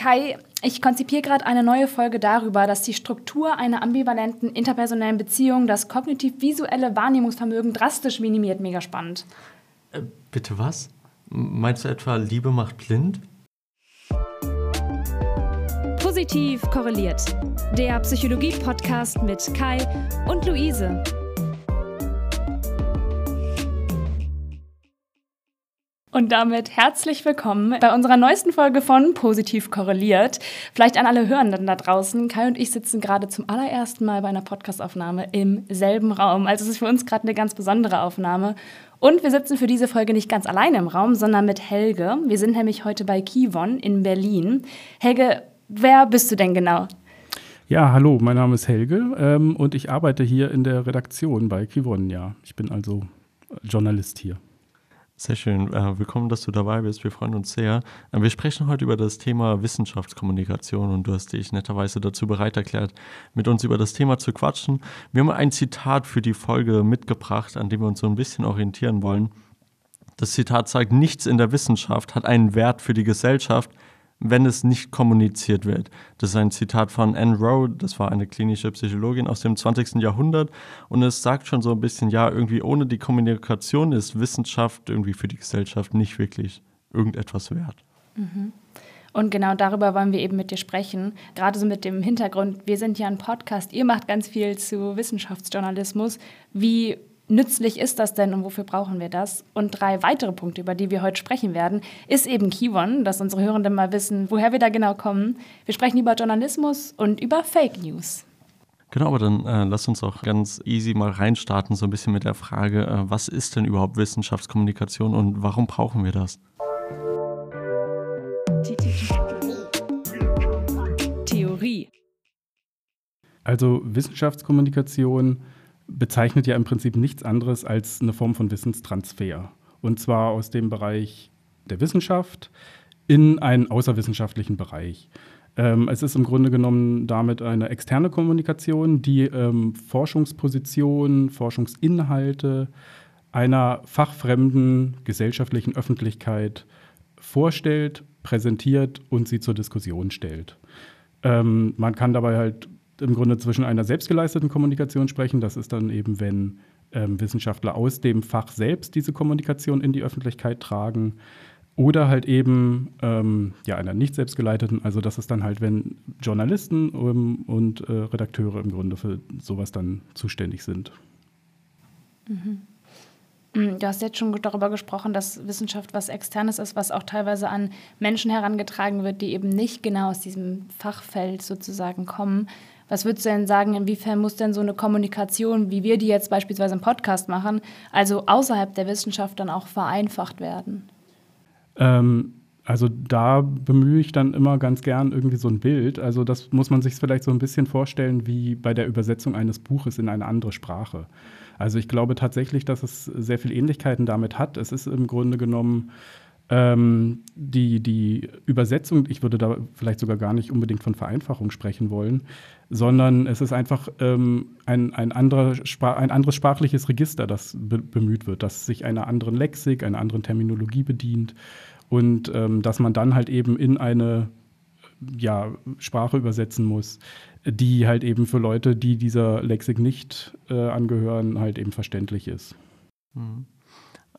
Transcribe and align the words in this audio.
Kai, 0.00 0.38
ich 0.62 0.80
konzipiere 0.80 1.20
gerade 1.20 1.44
eine 1.44 1.62
neue 1.62 1.86
Folge 1.86 2.18
darüber, 2.18 2.66
dass 2.66 2.80
die 2.80 2.94
Struktur 2.94 3.58
einer 3.58 3.82
ambivalenten 3.82 4.48
interpersonellen 4.48 5.18
Beziehung 5.18 5.66
das 5.66 5.88
kognitiv-visuelle 5.88 6.96
Wahrnehmungsvermögen 6.96 7.74
drastisch 7.74 8.18
minimiert. 8.18 8.60
Mega 8.60 8.80
spannend. 8.80 9.26
Äh, 9.92 10.00
bitte 10.30 10.58
was? 10.58 10.88
Meinst 11.28 11.84
du 11.84 11.88
etwa, 11.88 12.16
Liebe 12.16 12.50
macht 12.50 12.78
blind? 12.78 13.20
Positiv 16.02 16.62
korreliert. 16.70 17.22
Der 17.76 18.00
Psychologie-Podcast 18.00 19.22
mit 19.22 19.52
Kai 19.52 19.86
und 20.26 20.46
Luise. 20.46 21.04
Und 26.12 26.32
damit 26.32 26.76
herzlich 26.76 27.24
willkommen 27.24 27.76
bei 27.80 27.94
unserer 27.94 28.16
neuesten 28.16 28.52
Folge 28.52 28.82
von 28.82 29.14
Positiv 29.14 29.70
korreliert. 29.70 30.40
Vielleicht 30.74 30.98
an 30.98 31.06
alle 31.06 31.28
Hörenden 31.28 31.68
da 31.68 31.76
draußen. 31.76 32.26
Kai 32.26 32.48
und 32.48 32.58
ich 32.58 32.72
sitzen 32.72 33.00
gerade 33.00 33.28
zum 33.28 33.48
allerersten 33.48 34.06
Mal 34.06 34.20
bei 34.20 34.28
einer 34.28 34.40
Podcastaufnahme 34.40 35.28
im 35.30 35.62
selben 35.68 36.10
Raum. 36.10 36.48
Also 36.48 36.64
es 36.64 36.70
ist 36.72 36.78
für 36.78 36.88
uns 36.88 37.06
gerade 37.06 37.22
eine 37.22 37.34
ganz 37.34 37.54
besondere 37.54 38.02
Aufnahme. 38.02 38.56
Und 38.98 39.22
wir 39.22 39.30
sitzen 39.30 39.56
für 39.56 39.68
diese 39.68 39.86
Folge 39.86 40.12
nicht 40.12 40.28
ganz 40.28 40.46
alleine 40.46 40.78
im 40.78 40.88
Raum, 40.88 41.14
sondern 41.14 41.46
mit 41.46 41.70
Helge. 41.70 42.18
Wir 42.26 42.38
sind 42.38 42.56
nämlich 42.56 42.84
heute 42.84 43.04
bei 43.04 43.20
Kivon 43.20 43.78
in 43.78 44.02
Berlin. 44.02 44.62
Helge, 44.98 45.44
wer 45.68 46.06
bist 46.06 46.28
du 46.32 46.34
denn 46.34 46.54
genau? 46.54 46.88
Ja, 47.68 47.92
hallo, 47.92 48.18
mein 48.20 48.34
Name 48.34 48.56
ist 48.56 48.66
Helge 48.66 49.14
ähm, 49.16 49.54
und 49.54 49.76
ich 49.76 49.90
arbeite 49.90 50.24
hier 50.24 50.50
in 50.50 50.64
der 50.64 50.88
Redaktion 50.88 51.48
bei 51.48 51.66
Kivon. 51.66 52.10
Ja, 52.10 52.34
ich 52.42 52.56
bin 52.56 52.72
also 52.72 53.02
Journalist 53.62 54.18
hier. 54.18 54.38
Sehr 55.22 55.36
schön. 55.36 55.70
Äh, 55.74 55.98
willkommen, 55.98 56.30
dass 56.30 56.40
du 56.40 56.50
dabei 56.50 56.80
bist. 56.80 57.04
Wir 57.04 57.10
freuen 57.10 57.34
uns 57.34 57.52
sehr. 57.52 57.82
Äh, 58.10 58.22
wir 58.22 58.30
sprechen 58.30 58.68
heute 58.68 58.86
über 58.86 58.96
das 58.96 59.18
Thema 59.18 59.62
Wissenschaftskommunikation 59.62 60.90
und 60.90 61.06
du 61.06 61.12
hast 61.12 61.34
dich 61.34 61.52
netterweise 61.52 62.00
dazu 62.00 62.26
bereit 62.26 62.56
erklärt, 62.56 62.94
mit 63.34 63.46
uns 63.46 63.62
über 63.62 63.76
das 63.76 63.92
Thema 63.92 64.16
zu 64.16 64.32
quatschen. 64.32 64.80
Wir 65.12 65.20
haben 65.20 65.30
ein 65.30 65.52
Zitat 65.52 66.06
für 66.06 66.22
die 66.22 66.32
Folge 66.32 66.82
mitgebracht, 66.84 67.58
an 67.58 67.68
dem 67.68 67.82
wir 67.82 67.88
uns 67.88 68.00
so 68.00 68.06
ein 68.06 68.14
bisschen 68.14 68.46
orientieren 68.46 69.02
wollen. 69.02 69.28
Das 70.16 70.30
Zitat 70.30 70.70
sagt, 70.70 70.90
nichts 70.90 71.26
in 71.26 71.36
der 71.36 71.52
Wissenschaft 71.52 72.14
hat 72.14 72.24
einen 72.24 72.54
Wert 72.54 72.80
für 72.80 72.94
die 72.94 73.04
Gesellschaft, 73.04 73.70
wenn 74.20 74.46
es 74.46 74.64
nicht 74.64 74.90
kommuniziert 74.90 75.64
wird. 75.64 75.90
Das 76.18 76.30
ist 76.30 76.36
ein 76.36 76.50
Zitat 76.50 76.92
von 76.92 77.16
Anne 77.16 77.36
Rowe, 77.36 77.70
das 77.70 77.98
war 77.98 78.12
eine 78.12 78.26
klinische 78.26 78.70
Psychologin 78.70 79.26
aus 79.26 79.40
dem 79.40 79.56
20. 79.56 79.96
Jahrhundert 79.96 80.50
und 80.88 81.02
es 81.02 81.22
sagt 81.22 81.46
schon 81.46 81.62
so 81.62 81.72
ein 81.72 81.80
bisschen, 81.80 82.10
ja, 82.10 82.30
irgendwie 82.30 82.62
ohne 82.62 82.86
die 82.86 82.98
Kommunikation 82.98 83.92
ist 83.92 84.20
Wissenschaft 84.20 84.88
irgendwie 84.90 85.14
für 85.14 85.28
die 85.28 85.36
Gesellschaft 85.36 85.94
nicht 85.94 86.18
wirklich 86.18 86.62
irgendetwas 86.92 87.50
wert. 87.50 87.84
Mhm. 88.14 88.52
Und 89.12 89.30
genau 89.30 89.54
darüber 89.54 89.94
wollen 89.94 90.12
wir 90.12 90.20
eben 90.20 90.36
mit 90.36 90.52
dir 90.52 90.56
sprechen. 90.56 91.14
Gerade 91.34 91.58
so 91.58 91.66
mit 91.66 91.84
dem 91.84 92.02
Hintergrund, 92.02 92.62
wir 92.66 92.76
sind 92.76 92.98
ja 92.98 93.08
ein 93.08 93.18
Podcast, 93.18 93.72
ihr 93.72 93.84
macht 93.84 94.06
ganz 94.06 94.28
viel 94.28 94.56
zu 94.56 94.96
Wissenschaftsjournalismus. 94.96 96.18
Wie 96.52 96.96
nützlich 97.30 97.78
ist 97.78 97.98
das 97.98 98.14
denn 98.14 98.34
und 98.34 98.44
wofür 98.44 98.64
brauchen 98.64 99.00
wir 99.00 99.08
das? 99.08 99.44
Und 99.54 99.80
drei 99.80 100.02
weitere 100.02 100.32
Punkte, 100.32 100.60
über 100.60 100.74
die 100.74 100.90
wir 100.90 101.02
heute 101.02 101.16
sprechen 101.16 101.54
werden, 101.54 101.80
ist 102.08 102.26
eben 102.26 102.50
Keyone, 102.50 103.04
dass 103.04 103.20
unsere 103.20 103.42
Hörenden 103.42 103.74
mal 103.74 103.92
wissen, 103.92 104.30
woher 104.30 104.52
wir 104.52 104.58
da 104.58 104.68
genau 104.68 104.94
kommen. 104.94 105.38
Wir 105.64 105.74
sprechen 105.74 105.98
über 105.98 106.14
Journalismus 106.14 106.92
und 106.96 107.20
über 107.20 107.44
Fake 107.44 107.82
News. 107.82 108.24
Genau, 108.90 109.06
aber 109.06 109.20
dann 109.20 109.46
äh, 109.46 109.64
lass 109.64 109.86
uns 109.86 110.02
auch 110.02 110.22
ganz 110.22 110.60
easy 110.64 110.94
mal 110.94 111.10
reinstarten, 111.10 111.76
so 111.76 111.86
ein 111.86 111.90
bisschen 111.90 112.12
mit 112.12 112.24
der 112.24 112.34
Frage, 112.34 112.86
äh, 112.86 113.08
was 113.08 113.28
ist 113.28 113.54
denn 113.54 113.64
überhaupt 113.64 113.96
Wissenschaftskommunikation 113.96 115.14
und 115.14 115.42
warum 115.42 115.68
brauchen 115.68 116.04
wir 116.04 116.10
das? 116.10 116.40
Theorie. 121.24 121.88
Also 123.44 123.80
Wissenschaftskommunikation 123.84 125.42
bezeichnet 125.90 126.46
ja 126.46 126.56
im 126.56 126.64
Prinzip 126.64 126.96
nichts 126.96 127.22
anderes 127.22 127.64
als 127.64 128.00
eine 128.00 128.12
Form 128.12 128.34
von 128.34 128.50
Wissenstransfer. 128.50 129.52
Und 129.80 129.98
zwar 129.98 130.30
aus 130.30 130.50
dem 130.50 130.70
Bereich 130.70 131.30
der 131.66 131.80
Wissenschaft 131.80 132.50
in 133.06 133.38
einen 133.38 133.70
außerwissenschaftlichen 133.70 134.56
Bereich. 134.56 135.08
Ähm, 135.56 135.88
es 135.88 136.02
ist 136.02 136.14
im 136.14 136.24
Grunde 136.24 136.50
genommen 136.50 137.06
damit 137.06 137.42
eine 137.42 137.70
externe 137.70 138.10
Kommunikation, 138.10 139.02
die 139.02 139.22
ähm, 139.22 139.74
Forschungspositionen, 139.74 141.30
Forschungsinhalte 141.30 142.68
einer 143.32 143.82
fachfremden 143.84 144.96
gesellschaftlichen 145.04 145.76
Öffentlichkeit 145.76 146.66
vorstellt, 147.18 148.04
präsentiert 148.22 149.00
und 149.08 149.28
sie 149.28 149.40
zur 149.40 149.54
Diskussion 149.54 150.10
stellt. 150.10 150.58
Ähm, 151.22 151.74
man 151.76 151.94
kann 151.94 152.12
dabei 152.12 152.36
halt 152.36 152.68
im 153.02 153.14
Grunde 153.14 153.38
zwischen 153.38 153.64
einer 153.64 153.84
selbstgeleisteten 153.84 154.48
Kommunikation 154.48 155.08
sprechen. 155.08 155.40
Das 155.40 155.56
ist 155.56 155.72
dann 155.72 155.90
eben, 155.90 156.20
wenn 156.20 156.58
ähm, 156.92 157.20
Wissenschaftler 157.20 157.74
aus 157.74 158.00
dem 158.00 158.22
Fach 158.22 158.48
selbst 158.48 158.94
diese 158.94 159.12
Kommunikation 159.12 159.80
in 159.80 159.92
die 159.92 160.02
Öffentlichkeit 160.02 160.60
tragen. 160.60 161.14
Oder 161.76 162.08
halt 162.08 162.26
eben 162.26 162.92
ähm, 163.00 163.54
ja, 163.66 163.76
einer 163.76 163.94
nicht 163.94 164.14
selbstgeleiteten, 164.14 164.84
also 164.84 165.00
das 165.00 165.18
ist 165.18 165.30
dann 165.30 165.42
halt, 165.42 165.60
wenn 165.60 165.96
Journalisten 166.20 166.90
ähm, 166.94 167.44
und 167.46 167.80
äh, 167.88 167.92
Redakteure 167.92 168.60
im 168.60 168.70
Grunde 168.70 168.96
für 168.96 169.20
sowas 169.40 169.72
dann 169.72 170.02
zuständig 170.14 170.62
sind. 170.62 170.92
Mhm. 172.28 172.62
Mm, 173.54 173.78
du 173.78 173.86
hast 173.86 174.02
jetzt 174.02 174.18
schon 174.18 174.32
darüber 174.42 174.70
gesprochen, 174.70 175.12
dass 175.12 175.46
Wissenschaft 175.46 175.94
was 175.94 176.08
Externes 176.08 176.58
ist, 176.58 176.76
was 176.76 176.90
auch 176.90 177.02
teilweise 177.02 177.48
an 177.48 177.70
Menschen 177.98 178.30
herangetragen 178.30 179.02
wird, 179.02 179.22
die 179.22 179.32
eben 179.32 179.48
nicht 179.48 179.82
genau 179.82 180.10
aus 180.10 180.20
diesem 180.20 180.66
Fachfeld 180.78 181.42
sozusagen 181.42 182.06
kommen. 182.06 182.48
Was 182.90 183.06
würdest 183.06 183.24
du 183.24 183.30
denn 183.30 183.46
sagen, 183.46 183.74
inwiefern 183.74 184.18
muss 184.18 184.36
denn 184.36 184.52
so 184.52 184.60
eine 184.60 184.74
Kommunikation, 184.74 185.70
wie 185.70 185.82
wir 185.82 185.96
die 185.96 186.08
jetzt 186.08 186.28
beispielsweise 186.28 186.74
im 186.74 186.80
Podcast 186.80 187.28
machen, 187.28 187.62
also 187.92 188.26
außerhalb 188.26 188.74
der 188.74 188.86
Wissenschaft 188.86 189.40
dann 189.40 189.48
auch 189.48 189.68
vereinfacht 189.68 190.40
werden? 190.40 190.90
Ähm, 191.76 192.34
also 192.64 192.88
da 192.88 193.40
bemühe 193.40 194.00
ich 194.00 194.12
dann 194.12 194.34
immer 194.34 194.58
ganz 194.58 194.82
gern 194.82 195.12
irgendwie 195.12 195.36
so 195.36 195.48
ein 195.48 195.60
Bild. 195.60 195.98
Also 195.98 196.24
das 196.24 196.52
muss 196.52 196.68
man 196.70 196.82
sich 196.82 196.96
vielleicht 196.96 197.24
so 197.24 197.30
ein 197.30 197.38
bisschen 197.38 197.66
vorstellen 197.66 198.26
wie 198.26 198.54
bei 198.56 198.74
der 198.74 198.86
Übersetzung 198.86 199.34
eines 199.34 199.58
Buches 199.60 199.98
in 199.98 200.08
eine 200.08 200.26
andere 200.26 200.52
Sprache. 200.52 201.06
Also 201.58 201.78
ich 201.78 201.88
glaube 201.88 202.14
tatsächlich, 202.14 202.64
dass 202.64 202.82
es 202.82 203.04
sehr 203.04 203.38
viele 203.38 203.54
Ähnlichkeiten 203.54 204.04
damit 204.04 204.38
hat. 204.38 204.56
Es 204.56 204.72
ist 204.72 204.86
im 204.86 205.06
Grunde 205.06 205.38
genommen 205.38 205.90
ähm, 206.50 207.22
die, 207.36 207.80
die 207.80 208.28
Übersetzung, 208.44 209.06
ich 209.08 209.22
würde 209.22 209.38
da 209.38 209.56
vielleicht 209.72 210.00
sogar 210.00 210.16
gar 210.16 210.32
nicht 210.32 210.50
unbedingt 210.50 210.82
von 210.82 210.96
Vereinfachung 210.96 211.52
sprechen 211.52 211.90
wollen, 211.90 212.24
sondern 212.68 213.26
es 213.28 213.40
ist 213.40 213.52
einfach 213.52 213.88
ähm, 214.00 214.56
ein, 214.66 214.92
ein, 214.92 215.12
anderer, 215.12 215.54
ein 215.96 216.10
anderes 216.10 216.34
sprachliches 216.34 216.88
Register, 216.88 217.28
das 217.28 217.56
be 217.58 217.78
bemüht 217.78 218.26
wird, 218.26 218.42
das 218.42 218.66
sich 218.66 218.84
einer 218.84 219.06
anderen 219.06 219.36
Lexik, 219.36 219.84
einer 219.84 220.00
anderen 220.00 220.24
Terminologie 220.24 220.82
bedient 220.82 221.34
und 221.88 222.30
ähm, 222.34 222.62
dass 222.62 222.80
man 222.80 222.92
dann 222.92 223.14
halt 223.14 223.28
eben 223.28 223.56
in 223.56 223.78
eine 223.78 224.28
ja, 225.16 225.54
Sprache 225.78 226.16
übersetzen 226.16 226.64
muss, 226.64 226.98
die 227.44 227.86
halt 227.86 228.04
eben 228.04 228.26
für 228.26 228.38
Leute, 228.38 228.76
die 228.76 228.96
dieser 228.96 229.42
Lexik 229.42 229.78
nicht 229.78 230.36
äh, 230.50 230.68
angehören, 230.68 231.38
halt 231.38 231.58
eben 231.58 231.72
verständlich 231.72 232.28
ist. 232.28 232.54
Mhm. 233.14 233.46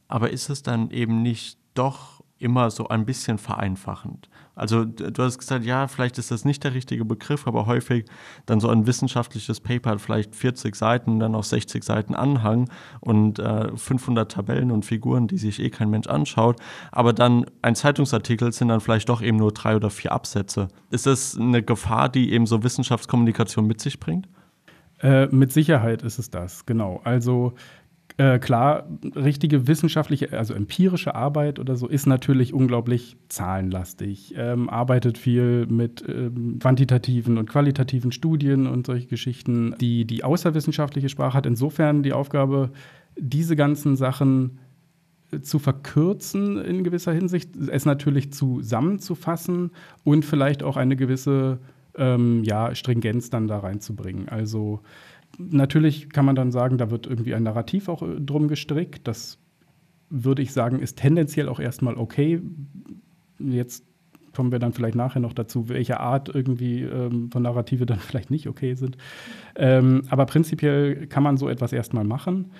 Aber 0.07 0.31
ist 0.31 0.49
es 0.49 0.63
dann 0.63 0.91
eben 0.91 1.21
nicht 1.21 1.57
doch 1.73 2.20
immer 2.41 2.71
so 2.71 2.87
ein 2.87 3.05
bisschen 3.05 3.37
vereinfachend. 3.37 4.29
Also 4.55 4.83
du 4.85 5.23
hast 5.23 5.39
gesagt, 5.39 5.65
ja, 5.65 5.87
vielleicht 5.87 6.17
ist 6.17 6.29
das 6.29 6.45
nicht 6.45 6.63
der 6.63 6.73
richtige 6.73 7.05
Begriff, 7.05 7.47
aber 7.47 7.65
häufig 7.65 8.05
dann 8.45 8.59
so 8.59 8.67
ein 8.67 8.85
wissenschaftliches 8.85 9.59
Paper 9.59 9.97
vielleicht 9.97 10.35
40 10.35 10.75
Seiten, 10.75 11.19
dann 11.19 11.35
auch 11.35 11.43
60 11.43 11.83
Seiten 11.83 12.15
Anhang 12.15 12.69
und 12.99 13.39
äh, 13.39 13.75
500 13.75 14.31
Tabellen 14.31 14.71
und 14.71 14.85
Figuren, 14.85 15.27
die 15.27 15.37
sich 15.37 15.59
eh 15.61 15.69
kein 15.69 15.89
Mensch 15.89 16.07
anschaut. 16.07 16.59
Aber 16.91 17.13
dann 17.13 17.45
ein 17.61 17.75
Zeitungsartikel 17.75 18.51
sind 18.51 18.67
dann 18.67 18.81
vielleicht 18.81 19.09
doch 19.09 19.21
eben 19.21 19.37
nur 19.37 19.51
drei 19.51 19.75
oder 19.75 19.89
vier 19.89 20.11
Absätze. 20.11 20.67
Ist 20.89 21.05
das 21.05 21.37
eine 21.37 21.63
Gefahr, 21.63 22.09
die 22.09 22.31
eben 22.33 22.45
so 22.45 22.63
Wissenschaftskommunikation 22.63 23.65
mit 23.65 23.79
sich 23.81 23.99
bringt? 23.99 24.27
Äh, 25.01 25.27
mit 25.27 25.51
Sicherheit 25.51 26.03
ist 26.03 26.19
es 26.19 26.29
das, 26.29 26.65
genau. 26.65 27.01
Also 27.03 27.53
äh, 28.21 28.37
klar, 28.37 28.87
richtige 29.15 29.67
wissenschaftliche, 29.67 30.37
also 30.37 30.53
empirische 30.53 31.15
Arbeit 31.15 31.57
oder 31.57 31.75
so 31.75 31.87
ist 31.87 32.05
natürlich 32.05 32.53
unglaublich 32.53 33.17
zahlenlastig, 33.29 34.35
ähm, 34.37 34.69
arbeitet 34.69 35.17
viel 35.17 35.65
mit 35.65 36.03
ähm, 36.07 36.59
quantitativen 36.59 37.39
und 37.39 37.49
qualitativen 37.49 38.11
Studien 38.11 38.67
und 38.67 38.85
solche 38.85 39.07
Geschichten. 39.07 39.75
Die, 39.81 40.05
die 40.05 40.23
außerwissenschaftliche 40.23 41.09
Sprache 41.09 41.33
hat 41.33 41.47
insofern 41.47 42.03
die 42.03 42.13
Aufgabe, 42.13 42.69
diese 43.17 43.55
ganzen 43.55 43.95
Sachen 43.95 44.59
zu 45.41 45.57
verkürzen 45.57 46.59
in 46.59 46.83
gewisser 46.83 47.13
Hinsicht, 47.13 47.55
es 47.55 47.85
natürlich 47.85 48.31
zusammenzufassen 48.33 49.71
und 50.03 50.25
vielleicht 50.25 50.61
auch 50.61 50.77
eine 50.77 50.95
gewisse 50.95 51.57
ähm, 51.95 52.43
ja, 52.43 52.75
Stringenz 52.75 53.31
dann 53.31 53.47
da 53.47 53.57
reinzubringen. 53.59 54.29
Also 54.29 54.81
natürlich 55.49 56.09
kann 56.09 56.25
man 56.25 56.35
dann 56.35 56.51
sagen, 56.51 56.77
da 56.77 56.91
wird 56.91 57.07
irgendwie 57.07 57.33
ein 57.33 57.43
Narrativ 57.43 57.89
auch 57.89 58.01
äh, 58.01 58.19
drum 58.19 58.47
gestrickt. 58.47 59.07
Das 59.07 59.37
würde 60.09 60.41
ich 60.41 60.51
sagen, 60.53 60.79
ist 60.79 60.97
tendenziell 60.97 61.47
auch 61.49 61.59
erstmal 61.59 61.95
okay. 61.95 62.41
Jetzt 63.39 63.85
kommen 64.33 64.51
wir 64.51 64.59
dann 64.59 64.73
vielleicht 64.73 64.95
nachher 64.95 65.19
noch 65.19 65.33
dazu, 65.33 65.69
welche 65.69 65.99
Art 65.99 66.33
irgendwie 66.33 66.83
ähm, 66.83 67.29
von 67.31 67.43
Narrative 67.43 67.85
dann 67.85 67.99
vielleicht 67.99 68.31
nicht 68.31 68.47
okay 68.47 68.75
sind. 68.75 68.97
Ähm, 69.55 70.03
aber 70.09 70.25
prinzipiell 70.25 71.07
kann 71.07 71.23
man 71.23 71.37
so 71.37 71.49
etwas 71.49 71.73
erstmal 71.73 72.03
machen. 72.03 72.51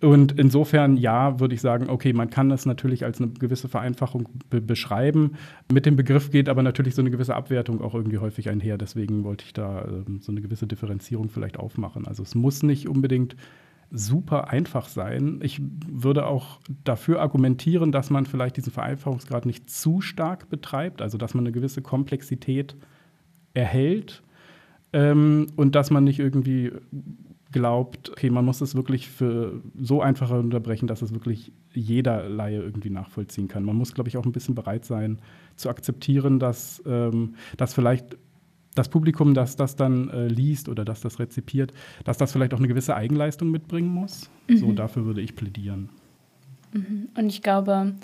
Und 0.00 0.38
insofern, 0.38 0.96
ja, 0.96 1.40
würde 1.40 1.54
ich 1.54 1.60
sagen, 1.60 1.90
okay, 1.90 2.14
man 2.14 2.30
kann 2.30 2.48
das 2.48 2.64
natürlich 2.64 3.04
als 3.04 3.20
eine 3.20 3.32
gewisse 3.32 3.68
Vereinfachung 3.68 4.28
be 4.48 4.62
beschreiben. 4.62 5.32
Mit 5.70 5.84
dem 5.84 5.96
Begriff 5.96 6.30
geht 6.30 6.48
aber 6.48 6.62
natürlich 6.62 6.94
so 6.94 7.02
eine 7.02 7.10
gewisse 7.10 7.34
Abwertung 7.34 7.82
auch 7.82 7.94
irgendwie 7.94 8.18
häufig 8.18 8.48
einher. 8.48 8.78
Deswegen 8.78 9.24
wollte 9.24 9.44
ich 9.44 9.52
da 9.52 9.84
ähm, 9.84 10.20
so 10.22 10.32
eine 10.32 10.40
gewisse 10.40 10.66
Differenzierung 10.66 11.28
vielleicht 11.28 11.58
aufmachen. 11.58 12.06
Also 12.06 12.22
es 12.22 12.34
muss 12.34 12.62
nicht 12.62 12.88
unbedingt 12.88 13.36
super 13.90 14.48
einfach 14.48 14.88
sein. 14.88 15.40
Ich 15.42 15.60
würde 15.86 16.26
auch 16.26 16.60
dafür 16.84 17.20
argumentieren, 17.20 17.92
dass 17.92 18.08
man 18.08 18.24
vielleicht 18.24 18.56
diesen 18.56 18.72
Vereinfachungsgrad 18.72 19.44
nicht 19.44 19.68
zu 19.68 20.00
stark 20.00 20.48
betreibt, 20.48 21.02
also 21.02 21.18
dass 21.18 21.34
man 21.34 21.44
eine 21.44 21.52
gewisse 21.52 21.82
Komplexität 21.82 22.76
erhält 23.52 24.22
ähm, 24.92 25.48
und 25.56 25.74
dass 25.74 25.90
man 25.90 26.04
nicht 26.04 26.20
irgendwie 26.20 26.72
glaubt, 27.52 28.10
okay, 28.10 28.30
man 28.30 28.44
muss 28.44 28.60
es 28.60 28.74
wirklich 28.74 29.08
für 29.08 29.60
so 29.80 30.00
einfach 30.00 30.30
unterbrechen, 30.30 30.86
dass 30.86 31.02
es 31.02 31.12
wirklich 31.12 31.52
jeder 31.72 32.28
Laie 32.28 32.60
irgendwie 32.60 32.90
nachvollziehen 32.90 33.48
kann. 33.48 33.64
Man 33.64 33.76
muss, 33.76 33.94
glaube 33.94 34.08
ich, 34.08 34.16
auch 34.16 34.24
ein 34.24 34.32
bisschen 34.32 34.54
bereit 34.54 34.84
sein 34.84 35.18
zu 35.56 35.68
akzeptieren, 35.68 36.38
dass, 36.38 36.82
ähm, 36.86 37.34
dass 37.56 37.74
vielleicht 37.74 38.16
das 38.74 38.88
Publikum, 38.88 39.34
das 39.34 39.56
das 39.56 39.74
dann 39.74 40.08
äh, 40.10 40.28
liest 40.28 40.68
oder 40.68 40.84
das 40.84 41.00
das 41.00 41.18
rezipiert, 41.18 41.72
dass 42.04 42.18
das 42.18 42.32
vielleicht 42.32 42.54
auch 42.54 42.58
eine 42.58 42.68
gewisse 42.68 42.94
Eigenleistung 42.94 43.50
mitbringen 43.50 43.92
muss. 43.92 44.30
Mhm. 44.48 44.56
So 44.56 44.72
dafür 44.72 45.04
würde 45.04 45.20
ich 45.20 45.34
plädieren. 45.34 45.88
Mhm. 46.72 47.08
Und 47.16 47.26
ich 47.26 47.42
glaube, 47.42 47.94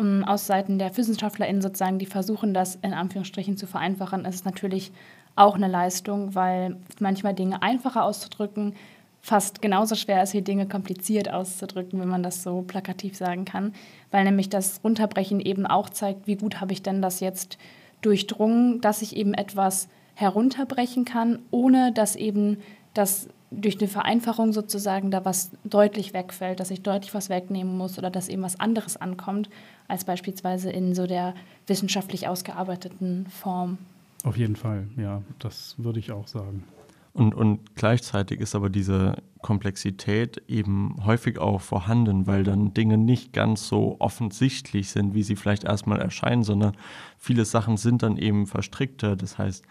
um, 0.00 0.24
aus 0.24 0.46
Seiten 0.46 0.78
der 0.78 0.96
WissenschaftlerInnen 0.96 1.62
sozusagen, 1.62 1.98
die 1.98 2.06
versuchen, 2.06 2.54
das 2.54 2.76
in 2.76 2.94
Anführungsstrichen 2.94 3.56
zu 3.56 3.66
vereinfachen, 3.66 4.24
ist 4.24 4.34
es 4.36 4.44
natürlich 4.44 4.90
auch 5.36 5.54
eine 5.54 5.68
Leistung, 5.68 6.34
weil 6.34 6.76
manchmal 6.98 7.34
Dinge 7.34 7.62
einfacher 7.62 8.04
auszudrücken 8.04 8.74
fast 9.20 9.60
genauso 9.60 9.94
schwer 9.94 10.22
ist, 10.22 10.34
wie 10.34 10.42
Dinge 10.42 10.66
kompliziert 10.66 11.30
auszudrücken, 11.30 12.00
wenn 12.00 12.08
man 12.08 12.22
das 12.22 12.42
so 12.42 12.62
plakativ 12.62 13.16
sagen 13.16 13.44
kann, 13.44 13.74
weil 14.10 14.24
nämlich 14.24 14.48
das 14.48 14.80
Runterbrechen 14.82 15.40
eben 15.40 15.66
auch 15.66 15.90
zeigt, 15.90 16.26
wie 16.26 16.36
gut 16.36 16.60
habe 16.60 16.72
ich 16.72 16.82
denn 16.82 17.02
das 17.02 17.20
jetzt 17.20 17.58
durchdrungen, 18.00 18.80
dass 18.80 19.02
ich 19.02 19.14
eben 19.16 19.34
etwas 19.34 19.88
herunterbrechen 20.14 21.04
kann, 21.04 21.40
ohne 21.50 21.92
dass 21.92 22.16
eben 22.16 22.58
das 22.94 23.28
durch 23.50 23.78
eine 23.78 23.88
Vereinfachung 23.88 24.52
sozusagen 24.52 25.10
da 25.10 25.24
was 25.24 25.50
deutlich 25.64 26.14
wegfällt, 26.14 26.60
dass 26.60 26.70
ich 26.70 26.82
deutlich 26.82 27.14
was 27.14 27.28
wegnehmen 27.28 27.76
muss 27.76 27.98
oder 27.98 28.10
dass 28.10 28.28
eben 28.28 28.42
was 28.42 28.58
anderes 28.60 28.96
ankommt, 28.96 29.50
als 29.88 30.04
beispielsweise 30.04 30.70
in 30.70 30.94
so 30.94 31.06
der 31.06 31.34
wissenschaftlich 31.66 32.28
ausgearbeiteten 32.28 33.26
Form. 33.26 33.78
Auf 34.22 34.36
jeden 34.36 34.56
Fall, 34.56 34.86
ja, 34.96 35.22
das 35.38 35.74
würde 35.78 35.98
ich 35.98 36.12
auch 36.12 36.28
sagen. 36.28 36.64
Und, 37.12 37.34
und 37.34 37.74
gleichzeitig 37.74 38.40
ist 38.40 38.54
aber 38.54 38.70
diese 38.70 39.16
Komplexität 39.42 40.42
eben 40.46 40.96
häufig 41.04 41.38
auch 41.38 41.60
vorhanden, 41.60 42.28
weil 42.28 42.44
dann 42.44 42.72
Dinge 42.72 42.98
nicht 42.98 43.32
ganz 43.32 43.66
so 43.66 43.96
offensichtlich 43.98 44.90
sind, 44.90 45.14
wie 45.14 45.24
sie 45.24 45.34
vielleicht 45.34 45.64
erstmal 45.64 46.00
erscheinen, 46.00 46.44
sondern 46.44 46.76
viele 47.18 47.44
Sachen 47.44 47.76
sind 47.76 48.04
dann 48.04 48.16
eben 48.16 48.46
verstrickter. 48.46 49.16
Das 49.16 49.38
heißt, 49.38 49.64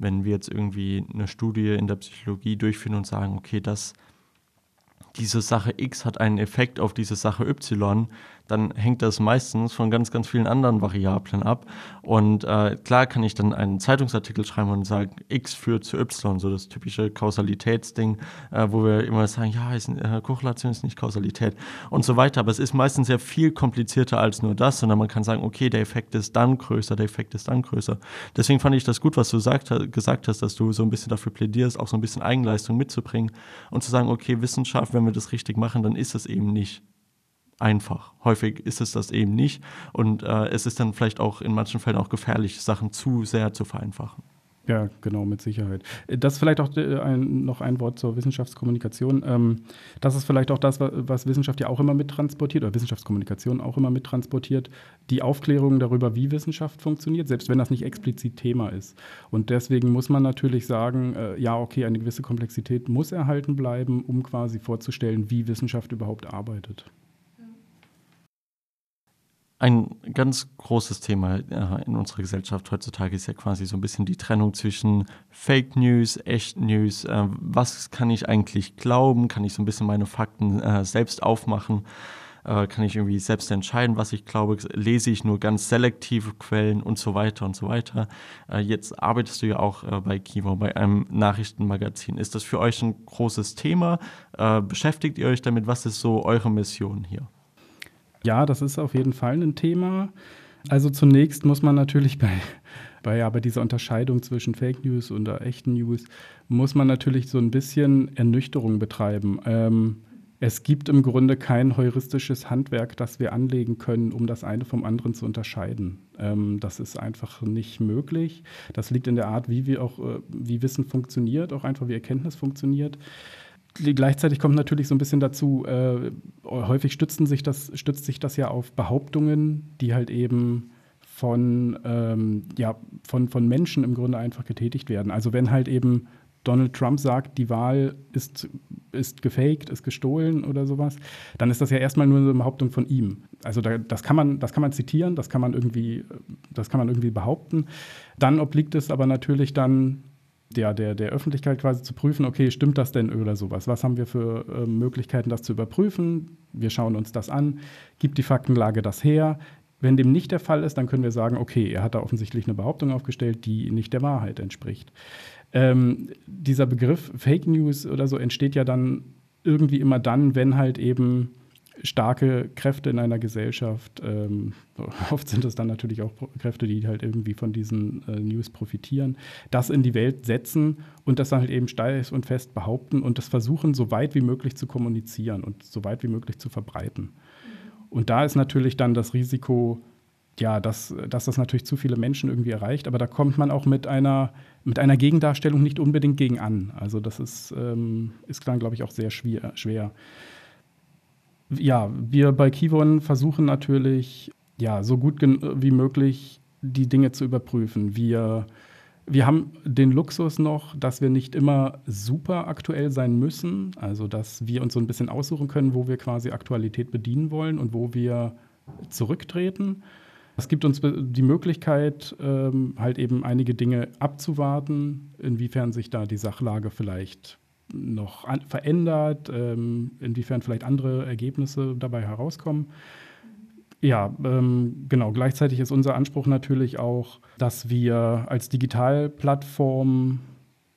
wenn 0.00 0.24
wir 0.24 0.32
jetzt 0.32 0.48
irgendwie 0.48 1.04
eine 1.12 1.28
Studie 1.28 1.74
in 1.74 1.86
der 1.86 1.96
Psychologie 1.96 2.56
durchführen 2.56 2.96
und 2.96 3.06
sagen, 3.06 3.36
okay, 3.36 3.60
das, 3.60 3.92
diese 5.16 5.42
Sache 5.42 5.74
X 5.76 6.04
hat 6.04 6.20
einen 6.20 6.38
Effekt 6.38 6.80
auf 6.80 6.94
diese 6.94 7.16
Sache 7.16 7.44
Y, 7.46 8.08
dann 8.50 8.72
hängt 8.74 9.02
das 9.02 9.20
meistens 9.20 9.72
von 9.72 9.90
ganz, 9.90 10.10
ganz 10.10 10.28
vielen 10.28 10.46
anderen 10.46 10.80
Variablen 10.80 11.42
ab. 11.42 11.66
Und 12.02 12.44
äh, 12.44 12.76
klar 12.82 13.06
kann 13.06 13.22
ich 13.22 13.34
dann 13.34 13.52
einen 13.52 13.80
Zeitungsartikel 13.80 14.44
schreiben 14.44 14.70
und 14.70 14.84
sagen, 14.84 15.16
X 15.28 15.54
führt 15.54 15.84
zu 15.84 15.98
Y, 15.98 16.38
so 16.38 16.50
das 16.50 16.68
typische 16.68 17.10
Kausalitätsding, 17.10 18.18
äh, 18.50 18.66
wo 18.70 18.84
wir 18.84 19.04
immer 19.04 19.26
sagen, 19.26 19.52
ja, 19.52 19.74
ist, 19.74 19.88
äh, 19.88 20.20
Korrelation 20.22 20.72
ist 20.72 20.82
nicht 20.82 20.96
Kausalität 20.96 21.56
und 21.90 22.04
so 22.04 22.16
weiter. 22.16 22.40
Aber 22.40 22.50
es 22.50 22.58
ist 22.58 22.74
meistens 22.74 23.06
sehr 23.06 23.18
viel 23.18 23.52
komplizierter 23.52 24.18
als 24.18 24.42
nur 24.42 24.54
das, 24.54 24.80
sondern 24.80 24.98
man 24.98 25.08
kann 25.08 25.24
sagen, 25.24 25.42
okay, 25.42 25.70
der 25.70 25.80
Effekt 25.80 26.14
ist 26.14 26.34
dann 26.36 26.58
größer, 26.58 26.96
der 26.96 27.04
Effekt 27.04 27.34
ist 27.34 27.48
dann 27.48 27.62
größer. 27.62 27.98
Deswegen 28.36 28.60
fand 28.60 28.74
ich 28.74 28.84
das 28.84 29.00
gut, 29.00 29.16
was 29.16 29.30
du 29.30 29.38
sagt, 29.38 29.70
gesagt 29.92 30.28
hast, 30.28 30.42
dass 30.42 30.54
du 30.54 30.72
so 30.72 30.82
ein 30.82 30.90
bisschen 30.90 31.10
dafür 31.10 31.32
plädierst, 31.32 31.78
auch 31.78 31.88
so 31.88 31.96
ein 31.96 32.00
bisschen 32.00 32.22
Eigenleistung 32.22 32.76
mitzubringen 32.76 33.32
und 33.70 33.82
zu 33.82 33.90
sagen, 33.90 34.08
okay, 34.08 34.40
Wissenschaft, 34.40 34.94
wenn 34.94 35.04
wir 35.04 35.12
das 35.12 35.32
richtig 35.32 35.56
machen, 35.56 35.82
dann 35.82 35.96
ist 35.96 36.14
es 36.14 36.26
eben 36.26 36.52
nicht 36.52 36.82
einfach. 37.60 38.12
Häufig 38.24 38.60
ist 38.60 38.80
es 38.80 38.92
das 38.92 39.10
eben 39.10 39.34
nicht 39.34 39.62
und 39.92 40.22
äh, 40.22 40.48
es 40.48 40.66
ist 40.66 40.80
dann 40.80 40.92
vielleicht 40.92 41.20
auch 41.20 41.40
in 41.40 41.52
manchen 41.52 41.80
Fällen 41.80 41.96
auch 41.96 42.08
gefährlich, 42.08 42.60
Sachen 42.60 42.92
zu 42.92 43.24
sehr 43.24 43.52
zu 43.52 43.64
vereinfachen. 43.64 44.22
Ja, 44.70 44.88
genau, 45.00 45.24
mit 45.24 45.42
Sicherheit. 45.42 45.82
Das 46.06 46.34
ist 46.34 46.38
vielleicht 46.38 46.60
auch 46.60 46.76
äh, 46.76 47.00
ein, 47.00 47.44
noch 47.44 47.60
ein 47.60 47.80
Wort 47.80 47.98
zur 47.98 48.14
Wissenschaftskommunikation. 48.16 49.24
Ähm, 49.26 49.56
das 50.00 50.14
ist 50.14 50.24
vielleicht 50.24 50.52
auch 50.52 50.58
das, 50.58 50.78
was 50.78 51.26
Wissenschaft 51.26 51.60
ja 51.60 51.66
auch 51.66 51.80
immer 51.80 51.92
mittransportiert, 51.92 52.62
oder 52.62 52.72
Wissenschaftskommunikation 52.72 53.60
auch 53.60 53.76
immer 53.78 53.90
mittransportiert, 53.90 54.70
die 55.08 55.22
Aufklärung 55.22 55.80
darüber, 55.80 56.14
wie 56.14 56.30
Wissenschaft 56.30 56.80
funktioniert, 56.80 57.26
selbst 57.26 57.48
wenn 57.48 57.58
das 57.58 57.70
nicht 57.70 57.82
explizit 57.82 58.36
Thema 58.36 58.68
ist. 58.68 58.96
Und 59.30 59.50
deswegen 59.50 59.90
muss 59.90 60.08
man 60.08 60.22
natürlich 60.22 60.68
sagen, 60.68 61.14
äh, 61.16 61.36
ja, 61.36 61.56
okay, 61.58 61.84
eine 61.84 61.98
gewisse 61.98 62.22
Komplexität 62.22 62.88
muss 62.88 63.10
erhalten 63.10 63.56
bleiben, 63.56 64.04
um 64.04 64.22
quasi 64.22 64.60
vorzustellen, 64.60 65.30
wie 65.30 65.48
Wissenschaft 65.48 65.90
überhaupt 65.90 66.32
arbeitet. 66.32 66.84
Ein 69.60 69.94
ganz 70.14 70.48
großes 70.56 71.00
Thema 71.00 71.36
äh, 71.36 71.84
in 71.84 71.94
unserer 71.94 72.22
Gesellschaft 72.22 72.72
heutzutage 72.72 73.14
ist 73.14 73.26
ja 73.26 73.34
quasi 73.34 73.66
so 73.66 73.76
ein 73.76 73.82
bisschen 73.82 74.06
die 74.06 74.16
Trennung 74.16 74.54
zwischen 74.54 75.04
Fake 75.28 75.76
News, 75.76 76.18
Echt 76.24 76.58
News. 76.58 77.04
Äh, 77.04 77.26
was 77.28 77.90
kann 77.90 78.08
ich 78.08 78.26
eigentlich 78.26 78.76
glauben? 78.76 79.28
Kann 79.28 79.44
ich 79.44 79.52
so 79.52 79.60
ein 79.60 79.66
bisschen 79.66 79.86
meine 79.86 80.06
Fakten 80.06 80.60
äh, 80.60 80.82
selbst 80.86 81.22
aufmachen? 81.22 81.84
Kann 82.42 82.84
ich 82.84 82.96
irgendwie 82.96 83.18
selbst 83.18 83.50
entscheiden, 83.50 83.98
was 83.98 84.14
ich 84.14 84.24
glaube? 84.24 84.56
Lese 84.72 85.10
ich 85.10 85.24
nur 85.24 85.38
ganz 85.38 85.68
selektive 85.68 86.32
Quellen 86.32 86.82
und 86.82 86.98
so 86.98 87.12
weiter 87.12 87.44
und 87.44 87.54
so 87.54 87.68
weiter? 87.68 88.08
Jetzt 88.62 88.98
arbeitest 89.00 89.42
du 89.42 89.46
ja 89.46 89.58
auch 89.58 89.84
bei 90.00 90.18
Kivo, 90.18 90.56
bei 90.56 90.74
einem 90.74 91.06
Nachrichtenmagazin. 91.10 92.16
Ist 92.16 92.34
das 92.34 92.42
für 92.42 92.58
euch 92.58 92.80
ein 92.80 93.04
großes 93.04 93.56
Thema? 93.56 93.98
beschäftigt 94.62 95.18
ihr 95.18 95.26
euch 95.26 95.42
damit? 95.42 95.66
Was 95.66 95.84
ist 95.84 96.00
so 96.00 96.24
eure 96.24 96.50
Mission 96.50 97.04
hier? 97.04 97.28
Ja, 98.24 98.46
das 98.46 98.62
ist 98.62 98.78
auf 98.78 98.94
jeden 98.94 99.12
Fall 99.12 99.40
ein 99.40 99.54
Thema. 99.54 100.10
Also 100.68 100.90
zunächst 100.90 101.44
muss 101.44 101.62
man 101.62 101.74
natürlich 101.74 102.18
bei, 102.18 102.30
bei, 103.02 103.16
ja, 103.16 103.30
bei 103.30 103.40
dieser 103.40 103.62
Unterscheidung 103.62 104.22
zwischen 104.22 104.54
Fake 104.54 104.84
News 104.84 105.10
und 105.10 105.28
echten 105.28 105.74
News, 105.74 106.04
muss 106.48 106.74
man 106.74 106.86
natürlich 106.86 107.28
so 107.28 107.38
ein 107.38 107.50
bisschen 107.50 108.14
Ernüchterung 108.16 108.78
betreiben. 108.78 109.40
Ähm, 109.46 109.96
es 110.42 110.62
gibt 110.62 110.88
im 110.88 111.02
Grunde 111.02 111.36
kein 111.36 111.76
heuristisches 111.76 112.48
Handwerk, 112.48 112.96
das 112.96 113.20
wir 113.20 113.34
anlegen 113.34 113.76
können, 113.76 114.10
um 114.10 114.26
das 114.26 114.42
eine 114.42 114.64
vom 114.64 114.84
anderen 114.84 115.12
zu 115.12 115.26
unterscheiden. 115.26 115.98
Ähm, 116.18 116.60
das 116.60 116.80
ist 116.80 116.98
einfach 116.98 117.42
nicht 117.42 117.80
möglich. 117.80 118.42
Das 118.72 118.90
liegt 118.90 119.06
in 119.06 119.16
der 119.16 119.28
Art, 119.28 119.50
wie 119.50 119.66
wir 119.66 119.82
auch, 119.82 119.98
äh, 119.98 120.20
wie 120.28 120.62
Wissen 120.62 120.86
funktioniert, 120.86 121.52
auch 121.52 121.64
einfach 121.64 121.88
wie 121.88 121.94
Erkenntnis 121.94 122.36
funktioniert 122.36 122.98
gleichzeitig 123.74 124.38
kommt 124.38 124.54
natürlich 124.54 124.88
so 124.88 124.94
ein 124.94 124.98
bisschen 124.98 125.20
dazu, 125.20 125.64
äh, 125.66 126.10
häufig 126.44 126.92
stützen 126.92 127.26
sich 127.26 127.42
das, 127.42 127.70
stützt 127.74 128.04
sich 128.04 128.18
das 128.18 128.36
ja 128.36 128.48
auf 128.48 128.72
Behauptungen, 128.72 129.76
die 129.80 129.94
halt 129.94 130.10
eben 130.10 130.70
von, 131.00 131.78
ähm, 131.84 132.44
ja, 132.56 132.76
von, 133.06 133.28
von 133.28 133.46
Menschen 133.46 133.84
im 133.84 133.94
Grunde 133.94 134.18
einfach 134.18 134.44
getätigt 134.44 134.88
werden. 134.88 135.10
Also 135.10 135.32
wenn 135.32 135.50
halt 135.50 135.68
eben 135.68 136.08
Donald 136.44 136.72
Trump 136.72 136.98
sagt, 136.98 137.36
die 137.36 137.50
Wahl 137.50 137.94
ist, 138.12 138.48
ist 138.92 139.20
gefaked, 139.20 139.68
ist 139.68 139.82
gestohlen 139.82 140.44
oder 140.44 140.66
sowas, 140.66 140.96
dann 141.36 141.50
ist 141.50 141.60
das 141.60 141.70
ja 141.70 141.76
erstmal 141.76 142.06
nur 142.06 142.18
eine 142.18 142.32
Behauptung 142.32 142.70
von 142.70 142.86
ihm. 142.86 143.24
Also 143.44 143.60
da, 143.60 143.76
das, 143.76 144.02
kann 144.02 144.16
man, 144.16 144.38
das 144.38 144.52
kann 144.52 144.62
man 144.62 144.72
zitieren, 144.72 145.16
das 145.16 145.28
kann 145.28 145.42
man 145.42 145.52
irgendwie, 145.52 146.04
das 146.50 146.70
kann 146.70 146.78
man 146.78 146.88
irgendwie 146.88 147.10
behaupten. 147.10 147.66
Dann 148.18 148.40
obliegt 148.40 148.74
es 148.74 148.90
aber 148.90 149.06
natürlich 149.06 149.52
dann 149.52 150.04
der, 150.50 150.74
der, 150.74 150.94
der 150.94 151.10
Öffentlichkeit 151.10 151.60
quasi 151.60 151.82
zu 151.82 151.94
prüfen, 151.94 152.24
okay, 152.24 152.50
stimmt 152.50 152.76
das 152.76 152.92
denn 152.92 153.12
oder 153.12 153.36
sowas? 153.36 153.68
Was 153.68 153.84
haben 153.84 153.96
wir 153.96 154.06
für 154.06 154.44
äh, 154.48 154.66
Möglichkeiten, 154.66 155.30
das 155.30 155.42
zu 155.42 155.52
überprüfen? 155.52 156.36
Wir 156.52 156.70
schauen 156.70 156.96
uns 156.96 157.12
das 157.12 157.30
an. 157.30 157.60
Gibt 157.98 158.18
die 158.18 158.22
Faktenlage 158.22 158.82
das 158.82 159.04
her? 159.04 159.38
Wenn 159.80 159.96
dem 159.96 160.12
nicht 160.12 160.32
der 160.32 160.40
Fall 160.40 160.64
ist, 160.64 160.74
dann 160.74 160.86
können 160.86 161.04
wir 161.04 161.12
sagen, 161.12 161.36
okay, 161.36 161.72
er 161.72 161.82
hat 161.82 161.94
da 161.94 162.00
offensichtlich 162.00 162.46
eine 162.46 162.54
Behauptung 162.54 162.90
aufgestellt, 162.90 163.46
die 163.46 163.70
nicht 163.70 163.92
der 163.92 164.02
Wahrheit 164.02 164.40
entspricht. 164.40 164.92
Ähm, 165.52 166.10
dieser 166.26 166.66
Begriff 166.66 167.12
Fake 167.16 167.46
News 167.46 167.86
oder 167.86 168.06
so 168.06 168.18
entsteht 168.18 168.54
ja 168.54 168.64
dann 168.64 169.04
irgendwie 169.42 169.80
immer 169.80 169.98
dann, 169.98 170.34
wenn 170.34 170.56
halt 170.56 170.78
eben 170.78 171.30
starke 171.82 172.50
Kräfte 172.54 172.90
in 172.90 172.98
einer 172.98 173.18
Gesellschaft. 173.18 174.00
Ähm, 174.04 174.52
oft 175.10 175.28
sind 175.28 175.44
es 175.44 175.54
dann 175.54 175.66
natürlich 175.66 176.02
auch 176.02 176.12
Kräfte, 176.38 176.66
die 176.66 176.86
halt 176.86 177.02
irgendwie 177.02 177.34
von 177.34 177.52
diesen 177.52 178.06
äh, 178.08 178.20
News 178.20 178.50
profitieren, 178.50 179.16
das 179.50 179.70
in 179.70 179.82
die 179.82 179.94
Welt 179.94 180.26
setzen 180.26 180.78
und 181.04 181.18
das 181.18 181.30
dann 181.30 181.40
halt 181.40 181.50
eben 181.50 181.68
steil 181.68 182.04
und 182.12 182.26
fest 182.26 182.54
behaupten 182.54 183.02
und 183.02 183.18
das 183.18 183.28
versuchen, 183.28 183.74
so 183.74 183.90
weit 183.90 184.14
wie 184.14 184.20
möglich 184.20 184.56
zu 184.56 184.66
kommunizieren 184.66 185.44
und 185.44 185.62
so 185.62 185.84
weit 185.84 186.02
wie 186.02 186.08
möglich 186.08 186.38
zu 186.38 186.48
verbreiten. 186.48 187.12
Und 187.88 188.08
da 188.08 188.24
ist 188.24 188.36
natürlich 188.36 188.76
dann 188.76 188.94
das 188.94 189.14
Risiko 189.14 189.82
ja, 190.40 190.58
dass, 190.58 190.94
dass 191.08 191.26
das 191.26 191.36
natürlich 191.36 191.66
zu 191.66 191.76
viele 191.76 191.96
Menschen 191.96 192.30
irgendwie 192.30 192.50
erreicht, 192.50 192.88
aber 192.88 192.98
da 192.98 193.06
kommt 193.06 193.38
man 193.38 193.50
auch 193.50 193.66
mit 193.66 193.86
einer, 193.86 194.32
mit 194.64 194.78
einer 194.78 194.96
Gegendarstellung 194.96 195.62
nicht 195.62 195.78
unbedingt 195.78 196.16
gegen 196.16 196.38
an. 196.38 196.72
Also 196.74 196.98
das 197.00 197.20
ist, 197.20 197.52
ähm, 197.56 198.12
ist 198.26 198.46
dann, 198.48 198.58
glaube 198.58 198.74
ich, 198.74 198.82
auch 198.82 198.90
sehr 198.90 199.10
schwer, 199.10 199.52
schwer. 199.54 199.92
Ja, 201.50 201.90
wir 201.92 202.32
bei 202.32 202.50
Kivon 202.50 203.00
versuchen 203.00 203.44
natürlich, 203.44 204.30
ja, 204.60 204.82
so 204.82 204.98
gut 204.98 205.20
wie 205.20 205.70
möglich 205.70 206.40
die 206.62 206.88
Dinge 206.88 207.12
zu 207.12 207.24
überprüfen. 207.24 207.96
Wir, 207.96 208.46
wir 209.06 209.26
haben 209.26 209.52
den 209.64 209.90
Luxus 209.90 210.38
noch, 210.38 210.76
dass 210.76 211.00
wir 211.00 211.10
nicht 211.10 211.34
immer 211.34 211.80
super 211.86 212.46
aktuell 212.46 212.92
sein 212.92 213.18
müssen, 213.18 213.72
also 213.76 214.06
dass 214.06 214.46
wir 214.46 214.62
uns 214.62 214.74
so 214.74 214.80
ein 214.80 214.86
bisschen 214.86 215.08
aussuchen 215.08 215.48
können, 215.48 215.74
wo 215.74 215.88
wir 215.88 215.96
quasi 215.96 216.30
Aktualität 216.30 216.90
bedienen 216.90 217.30
wollen 217.30 217.58
und 217.58 217.72
wo 217.72 217.94
wir 217.94 218.36
zurücktreten. 218.88 219.82
Es 220.36 220.48
gibt 220.48 220.64
uns 220.64 220.80
die 220.82 221.22
Möglichkeit, 221.22 222.14
ähm, 222.20 222.74
halt 222.78 222.98
eben 222.98 223.24
einige 223.24 223.54
Dinge 223.54 223.88
abzuwarten, 223.98 225.12
inwiefern 225.18 225.72
sich 225.72 225.90
da 225.90 226.06
die 226.06 226.16
Sachlage 226.16 226.70
vielleicht 226.70 227.38
noch 227.72 228.26
verändert, 228.48 229.30
ähm, 229.32 229.92
inwiefern 230.00 230.42
vielleicht 230.42 230.64
andere 230.64 231.06
Ergebnisse 231.06 231.74
dabei 231.78 232.02
herauskommen. 232.02 232.66
Ja, 233.80 234.14
ähm, 234.24 234.86
genau. 234.88 235.12
Gleichzeitig 235.12 235.58
ist 235.60 235.70
unser 235.70 235.94
Anspruch 235.94 236.26
natürlich 236.26 236.78
auch, 236.78 237.20
dass 237.38 237.70
wir 237.70 238.26
als 238.28 238.50
Digitalplattform 238.50 240.20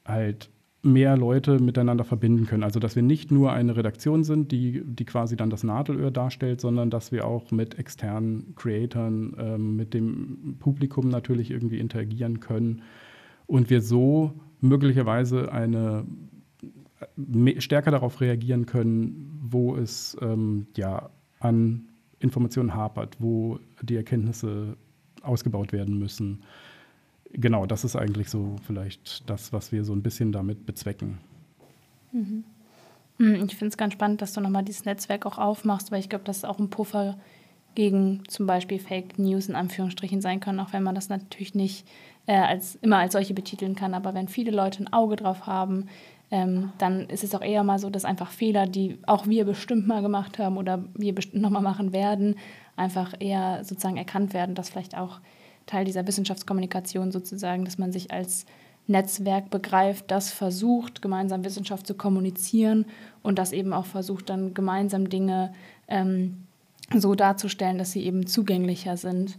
halt 0.05 0.49
mehr 0.83 1.15
Leute 1.15 1.59
miteinander 1.59 2.03
verbinden 2.03 2.45
können. 2.45 2.63
Also 2.63 2.79
dass 2.79 2.95
wir 2.95 3.03
nicht 3.03 3.31
nur 3.31 3.53
eine 3.53 3.75
Redaktion 3.75 4.23
sind, 4.23 4.51
die, 4.51 4.83
die 4.85 5.05
quasi 5.05 5.37
dann 5.37 5.49
das 5.49 5.63
Nadelöhr 5.63 6.11
darstellt, 6.11 6.59
sondern 6.59 6.89
dass 6.89 7.11
wir 7.11 7.25
auch 7.25 7.51
mit 7.51 7.79
externen 7.79 8.53
Creatoren, 8.55 9.33
ähm, 9.39 9.75
mit 9.77 9.93
dem 9.93 10.57
Publikum 10.59 11.07
natürlich 11.07 11.51
irgendwie 11.51 11.79
interagieren 11.79 12.41
können 12.41 12.81
und 13.47 13.69
wir 13.69 13.81
so 13.81 14.33
möglicherweise 14.59 15.51
eine 15.51 16.05
stärker 17.57 17.91
darauf 17.91 18.21
reagieren 18.21 18.65
können, 18.65 19.39
wo 19.41 19.75
es 19.75 20.17
ähm, 20.21 20.67
ja 20.75 21.09
an 21.39 21.89
Informationen 22.19 22.73
hapert, 22.73 23.17
wo 23.19 23.59
die 23.81 23.95
Erkenntnisse 23.95 24.77
ausgebaut 25.21 25.71
werden 25.73 25.97
müssen 25.97 26.43
genau, 27.33 27.65
das 27.65 27.83
ist 27.83 27.95
eigentlich 27.95 28.29
so 28.29 28.55
vielleicht 28.65 29.29
das, 29.29 29.51
was 29.51 29.71
wir 29.71 29.83
so 29.83 29.93
ein 29.93 30.03
bisschen 30.03 30.31
damit 30.31 30.65
bezwecken. 30.65 31.17
Mhm. 32.11 32.43
Hm, 33.17 33.45
ich 33.45 33.55
finde 33.55 33.67
es 33.67 33.77
ganz 33.77 33.93
spannend, 33.93 34.21
dass 34.21 34.33
du 34.33 34.41
nochmal 34.41 34.63
dieses 34.63 34.85
Netzwerk 34.85 35.25
auch 35.25 35.37
aufmachst, 35.37 35.91
weil 35.91 35.99
ich 35.99 36.09
glaube, 36.09 36.25
das 36.25 36.37
ist 36.37 36.45
auch 36.45 36.59
ein 36.59 36.69
Puffer 36.69 37.17
gegen 37.75 38.23
zum 38.27 38.45
Beispiel 38.45 38.79
Fake 38.79 39.17
News 39.17 39.49
in 39.49 39.55
Anführungsstrichen 39.55 40.21
sein 40.21 40.39
kann, 40.39 40.59
auch 40.59 40.73
wenn 40.73 40.83
man 40.83 40.95
das 40.95 41.09
natürlich 41.09 41.55
nicht 41.55 41.87
äh, 42.27 42.35
als, 42.35 42.75
immer 42.75 42.97
als 42.97 43.13
solche 43.13 43.33
betiteln 43.33 43.75
kann. 43.75 43.93
Aber 43.93 44.13
wenn 44.13 44.27
viele 44.27 44.51
Leute 44.51 44.83
ein 44.83 44.93
Auge 44.93 45.15
drauf 45.15 45.47
haben, 45.47 45.87
ähm, 46.33 46.71
dann 46.79 47.01
ist 47.09 47.23
es 47.23 47.35
auch 47.35 47.43
eher 47.43 47.63
mal 47.63 47.77
so, 47.77 47.91
dass 47.91 48.05
einfach 48.05 48.31
Fehler, 48.31 48.65
die 48.65 48.97
auch 49.05 49.27
wir 49.27 49.45
bestimmt 49.45 49.85
mal 49.85 50.01
gemacht 50.01 50.39
haben 50.39 50.57
oder 50.57 50.83
wir 50.95 51.13
bestimmt 51.13 51.43
nochmal 51.43 51.61
machen 51.61 51.93
werden, 51.93 52.37
einfach 52.75 53.13
eher 53.19 53.63
sozusagen 53.63 53.97
erkannt 53.97 54.33
werden, 54.33 54.55
dass 54.55 54.71
vielleicht 54.71 54.97
auch 54.97 55.21
Teil 55.67 55.85
dieser 55.85 56.07
Wissenschaftskommunikation 56.07 57.11
sozusagen, 57.11 57.65
dass 57.65 57.77
man 57.77 57.91
sich 57.91 58.09
als 58.09 58.47
Netzwerk 58.87 59.51
begreift, 59.51 60.09
das 60.09 60.31
versucht, 60.31 61.03
gemeinsam 61.03 61.45
Wissenschaft 61.45 61.85
zu 61.85 61.93
kommunizieren 61.93 62.87
und 63.21 63.37
das 63.37 63.51
eben 63.51 63.71
auch 63.71 63.85
versucht, 63.85 64.31
dann 64.31 64.55
gemeinsam 64.55 65.09
Dinge 65.09 65.53
ähm, 65.87 66.47
so 66.91 67.13
darzustellen, 67.13 67.77
dass 67.77 67.91
sie 67.91 68.03
eben 68.03 68.25
zugänglicher 68.25 68.97
sind 68.97 69.37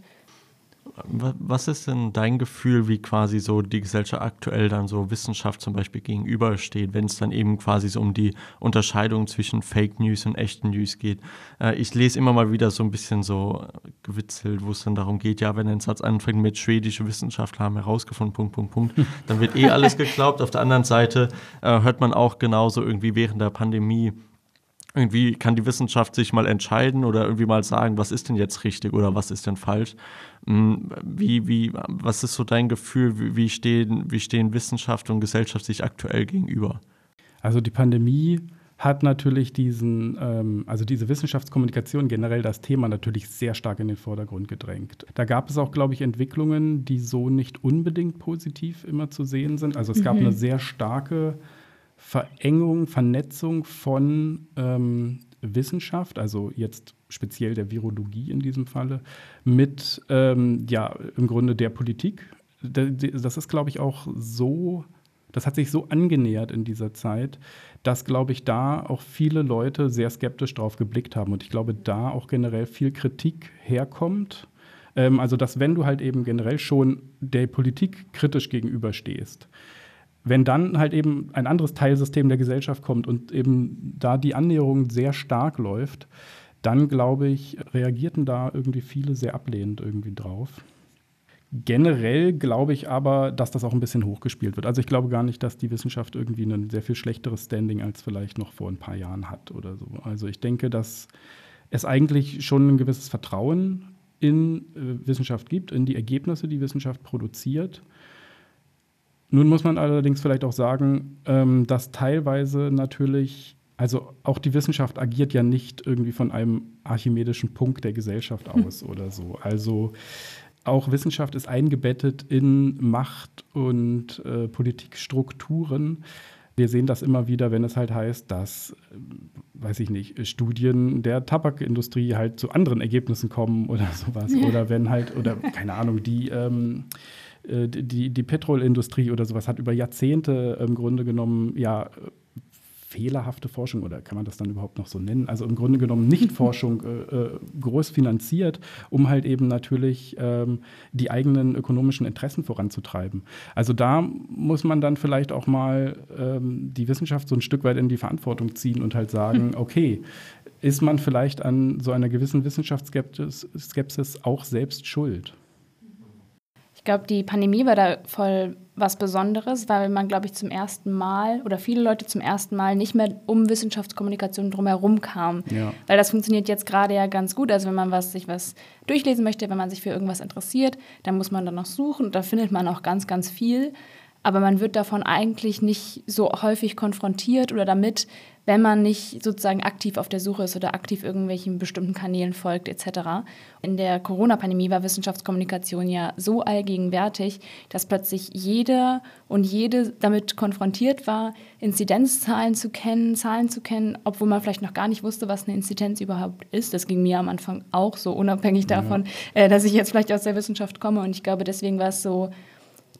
was 1.07 1.67
ist 1.67 1.87
denn 1.87 2.13
dein 2.13 2.37
Gefühl, 2.37 2.87
wie 2.87 3.01
quasi 3.01 3.39
so 3.39 3.61
die 3.61 3.81
Gesellschaft 3.81 4.21
aktuell 4.21 4.69
dann 4.69 4.87
so 4.87 5.11
Wissenschaft 5.11 5.59
zum 5.59 5.73
Beispiel 5.73 6.01
gegenübersteht, 6.01 6.93
wenn 6.93 7.05
es 7.05 7.17
dann 7.17 7.31
eben 7.31 7.57
quasi 7.57 7.89
so 7.89 7.99
um 7.99 8.13
die 8.13 8.33
Unterscheidung 8.59 9.27
zwischen 9.27 9.61
Fake 9.61 9.99
News 9.99 10.25
und 10.25 10.35
echten 10.35 10.69
News 10.69 10.97
geht? 10.97 11.19
Äh, 11.59 11.75
ich 11.75 11.93
lese 11.95 12.19
immer 12.19 12.33
mal 12.33 12.51
wieder 12.51 12.71
so 12.71 12.83
ein 12.83 12.91
bisschen 12.91 13.23
so 13.23 13.67
gewitzelt, 14.03 14.63
wo 14.63 14.71
es 14.71 14.83
dann 14.83 14.95
darum 14.95 15.19
geht, 15.19 15.41
ja, 15.41 15.55
wenn 15.55 15.67
ein 15.67 15.79
Satz 15.79 16.01
anfängt 16.01 16.41
mit 16.41 16.57
schwedische 16.57 17.05
Wissenschaftler 17.05 17.65
haben 17.65 17.75
herausgefunden, 17.75 18.33
Punkt, 18.33 18.53
Punkt, 18.53 18.71
Punkt, 18.71 18.93
dann 19.27 19.39
wird 19.39 19.55
eh 19.55 19.69
alles 19.69 19.97
geglaubt. 19.97 20.41
Auf 20.41 20.51
der 20.51 20.61
anderen 20.61 20.83
Seite 20.83 21.29
äh, 21.61 21.81
hört 21.81 21.99
man 21.99 22.13
auch 22.13 22.39
genauso 22.39 22.81
irgendwie 22.81 23.15
während 23.15 23.41
der 23.41 23.49
Pandemie, 23.49 24.13
irgendwie 24.95 25.33
kann 25.33 25.55
die 25.55 25.65
Wissenschaft 25.65 26.15
sich 26.15 26.33
mal 26.33 26.45
entscheiden 26.45 27.03
oder 27.03 27.23
irgendwie 27.23 27.45
mal 27.45 27.63
sagen, 27.63 27.97
was 27.97 28.11
ist 28.11 28.29
denn 28.29 28.35
jetzt 28.35 28.63
richtig 28.63 28.93
oder 28.93 29.15
was 29.15 29.31
ist 29.31 29.45
denn 29.45 29.57
falsch. 29.57 29.95
Hm, 30.47 30.89
wie, 31.03 31.47
wie, 31.47 31.71
was 31.87 32.23
ist 32.23 32.33
so 32.33 32.43
dein 32.43 32.69
Gefühl, 32.69 33.35
wie 33.35 33.49
stehen, 33.49 34.09
wie 34.09 34.19
stehen 34.19 34.53
Wissenschaft 34.53 35.09
und 35.09 35.19
Gesellschaft 35.19 35.65
sich 35.65 35.83
aktuell 35.83 36.25
gegenüber? 36.25 36.79
Also 37.41 37.61
die 37.61 37.71
Pandemie 37.71 38.39
hat 38.77 39.03
natürlich 39.03 39.53
diesen, 39.53 40.17
ähm, 40.19 40.63
also 40.67 40.83
diese 40.83 41.07
Wissenschaftskommunikation 41.07 42.07
generell 42.07 42.41
das 42.41 42.61
Thema 42.61 42.89
natürlich 42.89 43.29
sehr 43.29 43.53
stark 43.53 43.79
in 43.79 43.87
den 43.87 43.97
Vordergrund 43.97 44.47
gedrängt. 44.47 45.05
Da 45.13 45.23
gab 45.23 45.49
es 45.49 45.57
auch, 45.57 45.71
glaube 45.71 45.93
ich, 45.93 46.01
Entwicklungen, 46.01 46.83
die 46.83 46.99
so 46.99 47.29
nicht 47.29 47.63
unbedingt 47.63 48.19
positiv 48.19 48.83
immer 48.83 49.09
zu 49.09 49.23
sehen 49.23 49.57
sind. 49.57 49.77
Also 49.77 49.93
es 49.93 50.03
gab 50.03 50.15
mhm. 50.15 50.21
eine 50.21 50.31
sehr 50.33 50.59
starke 50.59 51.39
Verengung, 52.07 52.85
Vernetzung 52.85 53.63
von 53.63 54.47
ähm, 54.57 55.21
Wissenschaft, 55.41 56.19
also 56.19 56.51
jetzt 56.55 56.93
speziell 57.09 57.55
der 57.55 57.71
Virologie 57.71 58.29
in 58.29 58.39
diesem 58.39 58.67
Falle, 58.67 59.01
mit 59.43 59.99
ähm, 60.09 60.67
ja 60.69 60.95
im 61.17 61.25
Grunde 61.25 61.55
der 61.55 61.71
Politik. 61.71 62.21
Das 62.61 63.37
ist, 63.37 63.47
glaube 63.47 63.71
ich, 63.71 63.79
auch 63.79 64.07
so, 64.15 64.85
das 65.31 65.47
hat 65.47 65.55
sich 65.55 65.71
so 65.71 65.89
angenähert 65.89 66.51
in 66.51 66.63
dieser 66.63 66.93
Zeit, 66.93 67.39
dass, 67.81 68.05
glaube 68.05 68.33
ich, 68.33 68.43
da 68.43 68.85
auch 68.85 69.01
viele 69.01 69.41
Leute 69.41 69.89
sehr 69.89 70.11
skeptisch 70.11 70.53
drauf 70.53 70.75
geblickt 70.75 71.15
haben. 71.15 71.33
Und 71.33 71.41
ich 71.41 71.49
glaube, 71.49 71.73
da 71.73 72.11
auch 72.11 72.27
generell 72.27 72.67
viel 72.67 72.91
Kritik 72.91 73.49
herkommt. 73.63 74.47
Ähm, 74.95 75.19
also, 75.19 75.37
dass 75.37 75.59
wenn 75.59 75.73
du 75.73 75.85
halt 75.85 76.01
eben 76.01 76.23
generell 76.23 76.59
schon 76.59 77.01
der 77.19 77.47
Politik 77.47 78.13
kritisch 78.13 78.49
gegenüberstehst, 78.49 79.49
wenn 80.25 80.43
dann 80.43 80.77
halt 80.77 80.93
eben 80.93 81.29
ein 81.33 81.47
anderes 81.47 81.73
Teilsystem 81.73 82.27
der 82.27 82.37
Gesellschaft 82.37 82.81
kommt 82.81 83.07
und 83.07 83.31
eben 83.31 83.93
da 83.97 84.17
die 84.17 84.35
Annäherung 84.35 84.89
sehr 84.89 85.13
stark 85.13 85.59
läuft, 85.59 86.07
dann 86.63 86.87
glaube 86.87 87.27
ich, 87.27 87.57
reagierten 87.73 88.25
da 88.25 88.49
irgendwie 88.51 88.81
viele 88.81 89.15
sehr 89.15 89.35
ablehnend 89.35 89.81
irgendwie 89.81 90.13
drauf. 90.13 90.63
Generell 91.51 92.33
glaube 92.33 92.73
ich 92.73 92.89
aber, 92.89 93.31
dass 93.31 93.51
das 93.51 93.63
auch 93.63 93.71
ein 93.71 93.79
bisschen 93.79 94.03
hochgespielt 94.03 94.55
wird. 94.57 94.65
Also 94.65 94.81
ich 94.81 94.87
glaube 94.87 95.09
gar 95.09 95.21
nicht, 95.21 95.43
dass 95.43 95.57
die 95.57 95.69
Wissenschaft 95.69 96.15
irgendwie 96.15 96.43
ein 96.43 96.71
sehr 96.71 96.81
viel 96.81 96.95
schlechteres 96.95 97.45
Standing 97.45 97.83
als 97.83 98.01
vielleicht 98.01 98.39
noch 98.39 98.51
vor 98.51 98.69
ein 98.69 98.77
paar 98.77 98.95
Jahren 98.95 99.29
hat 99.29 99.51
oder 99.51 99.77
so. 99.77 99.87
Also 100.01 100.27
ich 100.27 100.39
denke, 100.39 100.71
dass 100.71 101.07
es 101.69 101.85
eigentlich 101.85 102.43
schon 102.43 102.67
ein 102.67 102.77
gewisses 102.77 103.09
Vertrauen 103.09 103.95
in 104.19 104.65
äh, 104.75 105.07
Wissenschaft 105.07 105.49
gibt, 105.49 105.71
in 105.71 105.85
die 105.85 105.95
Ergebnisse, 105.95 106.47
die 106.47 106.61
Wissenschaft 106.61 107.03
produziert. 107.03 107.83
Nun 109.35 109.49
muss 109.49 109.65
man 109.65 109.77
allerdings 109.77 110.21
vielleicht 110.21 110.45
auch 110.45 110.53
sagen, 110.53 111.17
ähm, 111.25 111.67
dass 111.67 111.91
teilweise 111.91 112.69
natürlich, 112.71 113.57
also 113.75 114.13
auch 114.23 114.39
die 114.39 114.53
Wissenschaft 114.53 114.97
agiert 114.97 115.33
ja 115.33 115.43
nicht 115.43 115.85
irgendwie 115.85 116.13
von 116.13 116.31
einem 116.31 116.61
archimedischen 116.85 117.53
Punkt 117.53 117.83
der 117.83 117.91
Gesellschaft 117.91 118.53
hm. 118.53 118.65
aus 118.65 118.81
hm. 118.81 118.89
oder 118.89 119.11
so. 119.11 119.37
Also 119.41 119.91
auch 120.63 120.89
Wissenschaft 120.89 121.35
ist 121.35 121.49
eingebettet 121.49 122.23
in 122.23 122.77
Macht- 122.79 123.43
und 123.51 124.23
äh, 124.23 124.47
Politikstrukturen. 124.47 126.05
Wir 126.55 126.69
sehen 126.69 126.85
das 126.85 127.01
immer 127.01 127.27
wieder, 127.27 127.51
wenn 127.51 127.65
es 127.65 127.75
halt 127.75 127.93
heißt, 127.93 128.31
dass, 128.31 128.71
äh, 128.71 128.95
weiß 129.55 129.81
ich 129.81 129.89
nicht, 129.89 130.25
Studien 130.25 131.03
der 131.03 131.25
Tabakindustrie 131.25 132.15
halt 132.15 132.39
zu 132.39 132.51
anderen 132.51 132.79
Ergebnissen 132.79 133.27
kommen 133.27 133.67
oder 133.67 133.89
sowas. 133.93 134.33
Oder 134.33 134.69
wenn 134.69 134.89
halt, 134.89 135.13
oder 135.17 135.35
keine 135.35 135.73
Ahnung, 135.73 136.03
die 136.03 136.29
ähm, 136.29 136.85
äh, 137.47 137.67
die, 137.67 138.09
die 138.09 138.23
Petrolindustrie 138.23 139.11
oder 139.11 139.25
sowas 139.25 139.47
hat 139.47 139.59
über 139.59 139.71
Jahrzehnte 139.71 140.57
im 140.59 140.75
Grunde 140.75 141.05
genommen 141.05 141.53
ja 141.57 141.89
fehlerhafte 142.95 143.49
Forschung 143.49 143.83
oder 143.83 144.01
kann 144.01 144.15
man 144.15 144.23
das 144.23 144.37
dann 144.37 144.49
überhaupt 144.49 144.77
noch 144.77 144.87
so 144.87 144.99
nennen? 144.99 145.27
Also 145.27 145.43
im 145.43 145.55
Grunde 145.55 145.77
genommen 145.79 146.07
nicht 146.07 146.31
Forschung 146.31 146.81
äh, 146.83 147.15
äh, 147.15 147.39
groß 147.59 147.89
finanziert, 147.89 148.61
um 148.89 149.09
halt 149.09 149.25
eben 149.25 149.47
natürlich 149.47 150.15
ähm, 150.17 150.59
die 150.93 151.11
eigenen 151.11 151.55
ökonomischen 151.55 152.05
Interessen 152.05 152.45
voranzutreiben. 152.45 153.23
Also 153.53 153.73
da 153.73 154.01
muss 154.01 154.63
man 154.63 154.79
dann 154.79 154.95
vielleicht 154.95 155.33
auch 155.33 155.45
mal 155.45 155.97
ähm, 156.17 156.73
die 156.73 156.87
Wissenschaft 156.87 157.27
so 157.27 157.35
ein 157.35 157.41
Stück 157.41 157.65
weit 157.65 157.75
in 157.75 157.89
die 157.89 157.97
Verantwortung 157.97 158.55
ziehen 158.55 158.81
und 158.81 158.95
halt 158.95 159.11
sagen, 159.11 159.55
okay, 159.55 160.01
ist 160.61 160.81
man 160.81 160.97
vielleicht 160.97 161.43
an 161.43 161.81
so 161.81 161.91
einer 161.91 162.07
gewissen 162.07 162.45
Wissenschaftsskepsis 162.45 164.23
auch 164.23 164.45
selbst 164.45 164.87
schuld? 164.87 165.33
Glaube, 166.85 167.05
die 167.07 167.23
Pandemie 167.23 167.65
war 167.65 167.75
da 167.75 167.97
voll 168.05 168.55
was 168.77 168.97
Besonderes, 168.97 169.69
weil 169.69 169.89
man, 169.89 170.07
glaube 170.07 170.25
ich, 170.25 170.33
zum 170.33 170.49
ersten 170.49 170.91
Mal 170.91 171.41
oder 171.43 171.57
viele 171.57 171.81
Leute 171.81 172.05
zum 172.05 172.19
ersten 172.19 172.55
Mal 172.55 172.75
nicht 172.75 172.93
mehr 172.93 173.21
um 173.25 173.49
Wissenschaftskommunikation 173.49 174.51
drumherum 174.51 174.99
kamen. 175.01 175.43
Ja. 175.49 175.73
Weil 175.87 175.97
das 175.97 176.11
funktioniert 176.11 176.49
jetzt 176.49 176.65
gerade 176.65 176.93
ja 176.93 177.07
ganz 177.07 177.35
gut. 177.35 177.51
Also 177.51 177.67
wenn 177.67 177.75
man 177.75 177.91
was, 177.91 178.11
sich 178.11 178.27
was 178.27 178.53
durchlesen 178.85 179.23
möchte, 179.23 179.49
wenn 179.49 179.57
man 179.57 179.69
sich 179.69 179.81
für 179.81 179.91
irgendwas 179.91 180.19
interessiert, 180.19 180.77
dann 181.03 181.17
muss 181.17 181.31
man 181.31 181.45
dann 181.45 181.55
noch 181.55 181.65
suchen 181.65 182.07
und 182.07 182.15
da 182.15 182.21
findet 182.21 182.51
man 182.51 182.67
auch 182.67 182.81
ganz, 182.81 183.07
ganz 183.07 183.29
viel. 183.29 183.73
Aber 184.25 184.39
man 184.39 184.59
wird 184.59 184.75
davon 184.75 185.03
eigentlich 185.03 185.61
nicht 185.61 186.01
so 186.07 186.31
häufig 186.41 186.75
konfrontiert 186.75 187.51
oder 187.51 187.63
damit, 187.63 188.07
wenn 188.47 188.59
man 188.59 188.81
nicht 188.81 189.23
sozusagen 189.23 189.61
aktiv 189.61 189.97
auf 189.97 190.09
der 190.09 190.19
Suche 190.19 190.45
ist 190.45 190.55
oder 190.55 190.73
aktiv 190.73 191.03
irgendwelchen 191.03 191.59
bestimmten 191.59 191.93
Kanälen 191.93 192.33
folgt 192.33 192.67
etc. 192.67 193.27
In 193.61 193.77
der 193.77 193.99
Corona-Pandemie 193.99 194.71
war 194.71 194.81
Wissenschaftskommunikation 194.81 195.87
ja 195.87 196.11
so 196.17 196.41
allgegenwärtig, 196.41 197.39
dass 197.69 197.85
plötzlich 197.85 198.31
jeder 198.33 199.03
und 199.27 199.43
jede 199.43 199.91
damit 199.91 200.35
konfrontiert 200.35 201.05
war, 201.05 201.35
Inzidenzzahlen 201.59 202.55
zu 202.55 202.71
kennen, 202.71 203.15
Zahlen 203.15 203.49
zu 203.49 203.61
kennen, 203.61 203.95
obwohl 204.05 204.27
man 204.27 204.41
vielleicht 204.41 204.63
noch 204.63 204.73
gar 204.73 204.87
nicht 204.87 205.03
wusste, 205.03 205.27
was 205.27 205.47
eine 205.47 205.55
Inzidenz 205.55 206.01
überhaupt 206.01 206.47
ist. 206.49 206.73
Das 206.73 206.87
ging 206.87 207.03
mir 207.03 207.19
am 207.19 207.29
Anfang 207.29 207.63
auch 207.69 207.95
so, 207.95 208.11
unabhängig 208.11 208.65
davon, 208.65 209.05
ja. 209.35 209.43
Äh, 209.43 209.49
dass 209.49 209.65
ich 209.65 209.73
jetzt 209.73 209.91
vielleicht 209.91 210.11
aus 210.11 210.23
der 210.23 210.35
Wissenschaft 210.35 210.79
komme. 210.79 211.01
Und 211.01 211.11
ich 211.11 211.21
glaube, 211.21 211.43
deswegen 211.43 211.77
war 211.77 211.89
es 211.89 212.01
so 212.01 212.31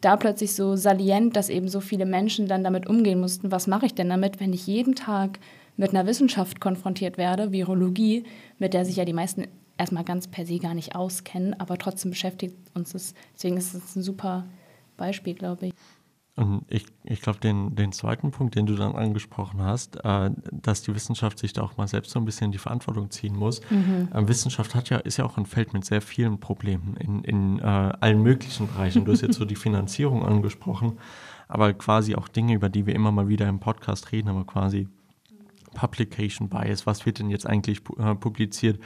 da 0.05 0.17
plötzlich 0.17 0.53
so 0.53 0.75
salient, 0.75 1.35
dass 1.35 1.49
eben 1.49 1.67
so 1.67 1.79
viele 1.79 2.05
Menschen 2.05 2.47
dann 2.47 2.63
damit 2.63 2.87
umgehen 2.87 3.19
mussten, 3.19 3.51
was 3.51 3.65
mache 3.65 3.87
ich 3.87 3.95
denn 3.95 4.09
damit, 4.09 4.39
wenn 4.39 4.53
ich 4.53 4.67
jeden 4.67 4.93
Tag 4.93 5.39
mit 5.77 5.89
einer 5.89 6.05
Wissenschaft 6.05 6.61
konfrontiert 6.61 7.17
werde, 7.17 7.51
Virologie, 7.51 8.23
mit 8.59 8.75
der 8.75 8.85
sich 8.85 8.97
ja 8.97 9.05
die 9.05 9.13
meisten 9.13 9.47
erstmal 9.77 10.03
ganz 10.03 10.27
per 10.27 10.45
se 10.45 10.59
gar 10.59 10.75
nicht 10.75 10.95
auskennen, 10.95 11.59
aber 11.59 11.77
trotzdem 11.77 12.11
beschäftigt 12.11 12.55
uns 12.75 12.91
das. 12.91 13.15
Deswegen 13.33 13.57
ist 13.57 13.73
es 13.73 13.95
ein 13.95 14.03
super 14.03 14.45
Beispiel, 14.95 15.33
glaube 15.33 15.67
ich. 15.67 15.73
Und 16.37 16.65
ich, 16.67 16.85
ich 17.05 17.21
glaube, 17.21 17.39
den, 17.39 17.75
den 17.75 17.93
zweiten 17.93 18.31
Punkt, 18.31 18.55
den 18.55 18.65
du 18.65 18.75
dann 18.75 18.93
angesprochen 18.93 19.61
hast, 19.61 20.03
äh, 20.03 20.31
dass 20.51 20.81
die 20.81 20.93
Wissenschaft 20.93 21.39
sich 21.39 21.53
da 21.53 21.63
auch 21.63 21.77
mal 21.77 21.87
selbst 21.87 22.11
so 22.11 22.19
ein 22.19 22.25
bisschen 22.25 22.45
in 22.45 22.51
die 22.51 22.57
Verantwortung 22.57 23.09
ziehen 23.09 23.37
muss. 23.37 23.61
Mhm. 23.69 24.09
Äh, 24.13 24.27
Wissenschaft 24.27 24.75
hat 24.75 24.89
ja, 24.89 24.97
ist 24.97 25.15
ja 25.15 25.25
auch 25.25 25.37
ein 25.37 25.45
Feld 25.45 25.73
mit 25.73 25.85
sehr 25.85 26.01
vielen 26.01 26.39
Problemen 26.41 26.97
in, 26.97 27.23
in 27.23 27.59
äh, 27.59 27.63
allen 27.63 28.21
möglichen 28.21 28.67
Bereichen. 28.67 29.05
Du 29.05 29.13
hast 29.13 29.21
jetzt 29.21 29.37
so 29.37 29.45
die 29.45 29.55
Finanzierung 29.55 30.25
angesprochen, 30.25 30.97
aber 31.47 31.71
quasi 31.73 32.15
auch 32.15 32.27
Dinge, 32.27 32.53
über 32.53 32.67
die 32.67 32.85
wir 32.85 32.95
immer 32.95 33.13
mal 33.13 33.29
wieder 33.29 33.47
im 33.47 33.61
Podcast 33.61 34.11
reden, 34.11 34.27
aber 34.27 34.43
quasi 34.43 34.89
Publication 35.75 36.49
Bias, 36.49 36.87
was 36.87 37.05
wird 37.05 37.19
denn 37.19 37.29
jetzt 37.29 37.45
eigentlich 37.45 37.81
äh, 37.99 38.15
publiziert? 38.15 38.79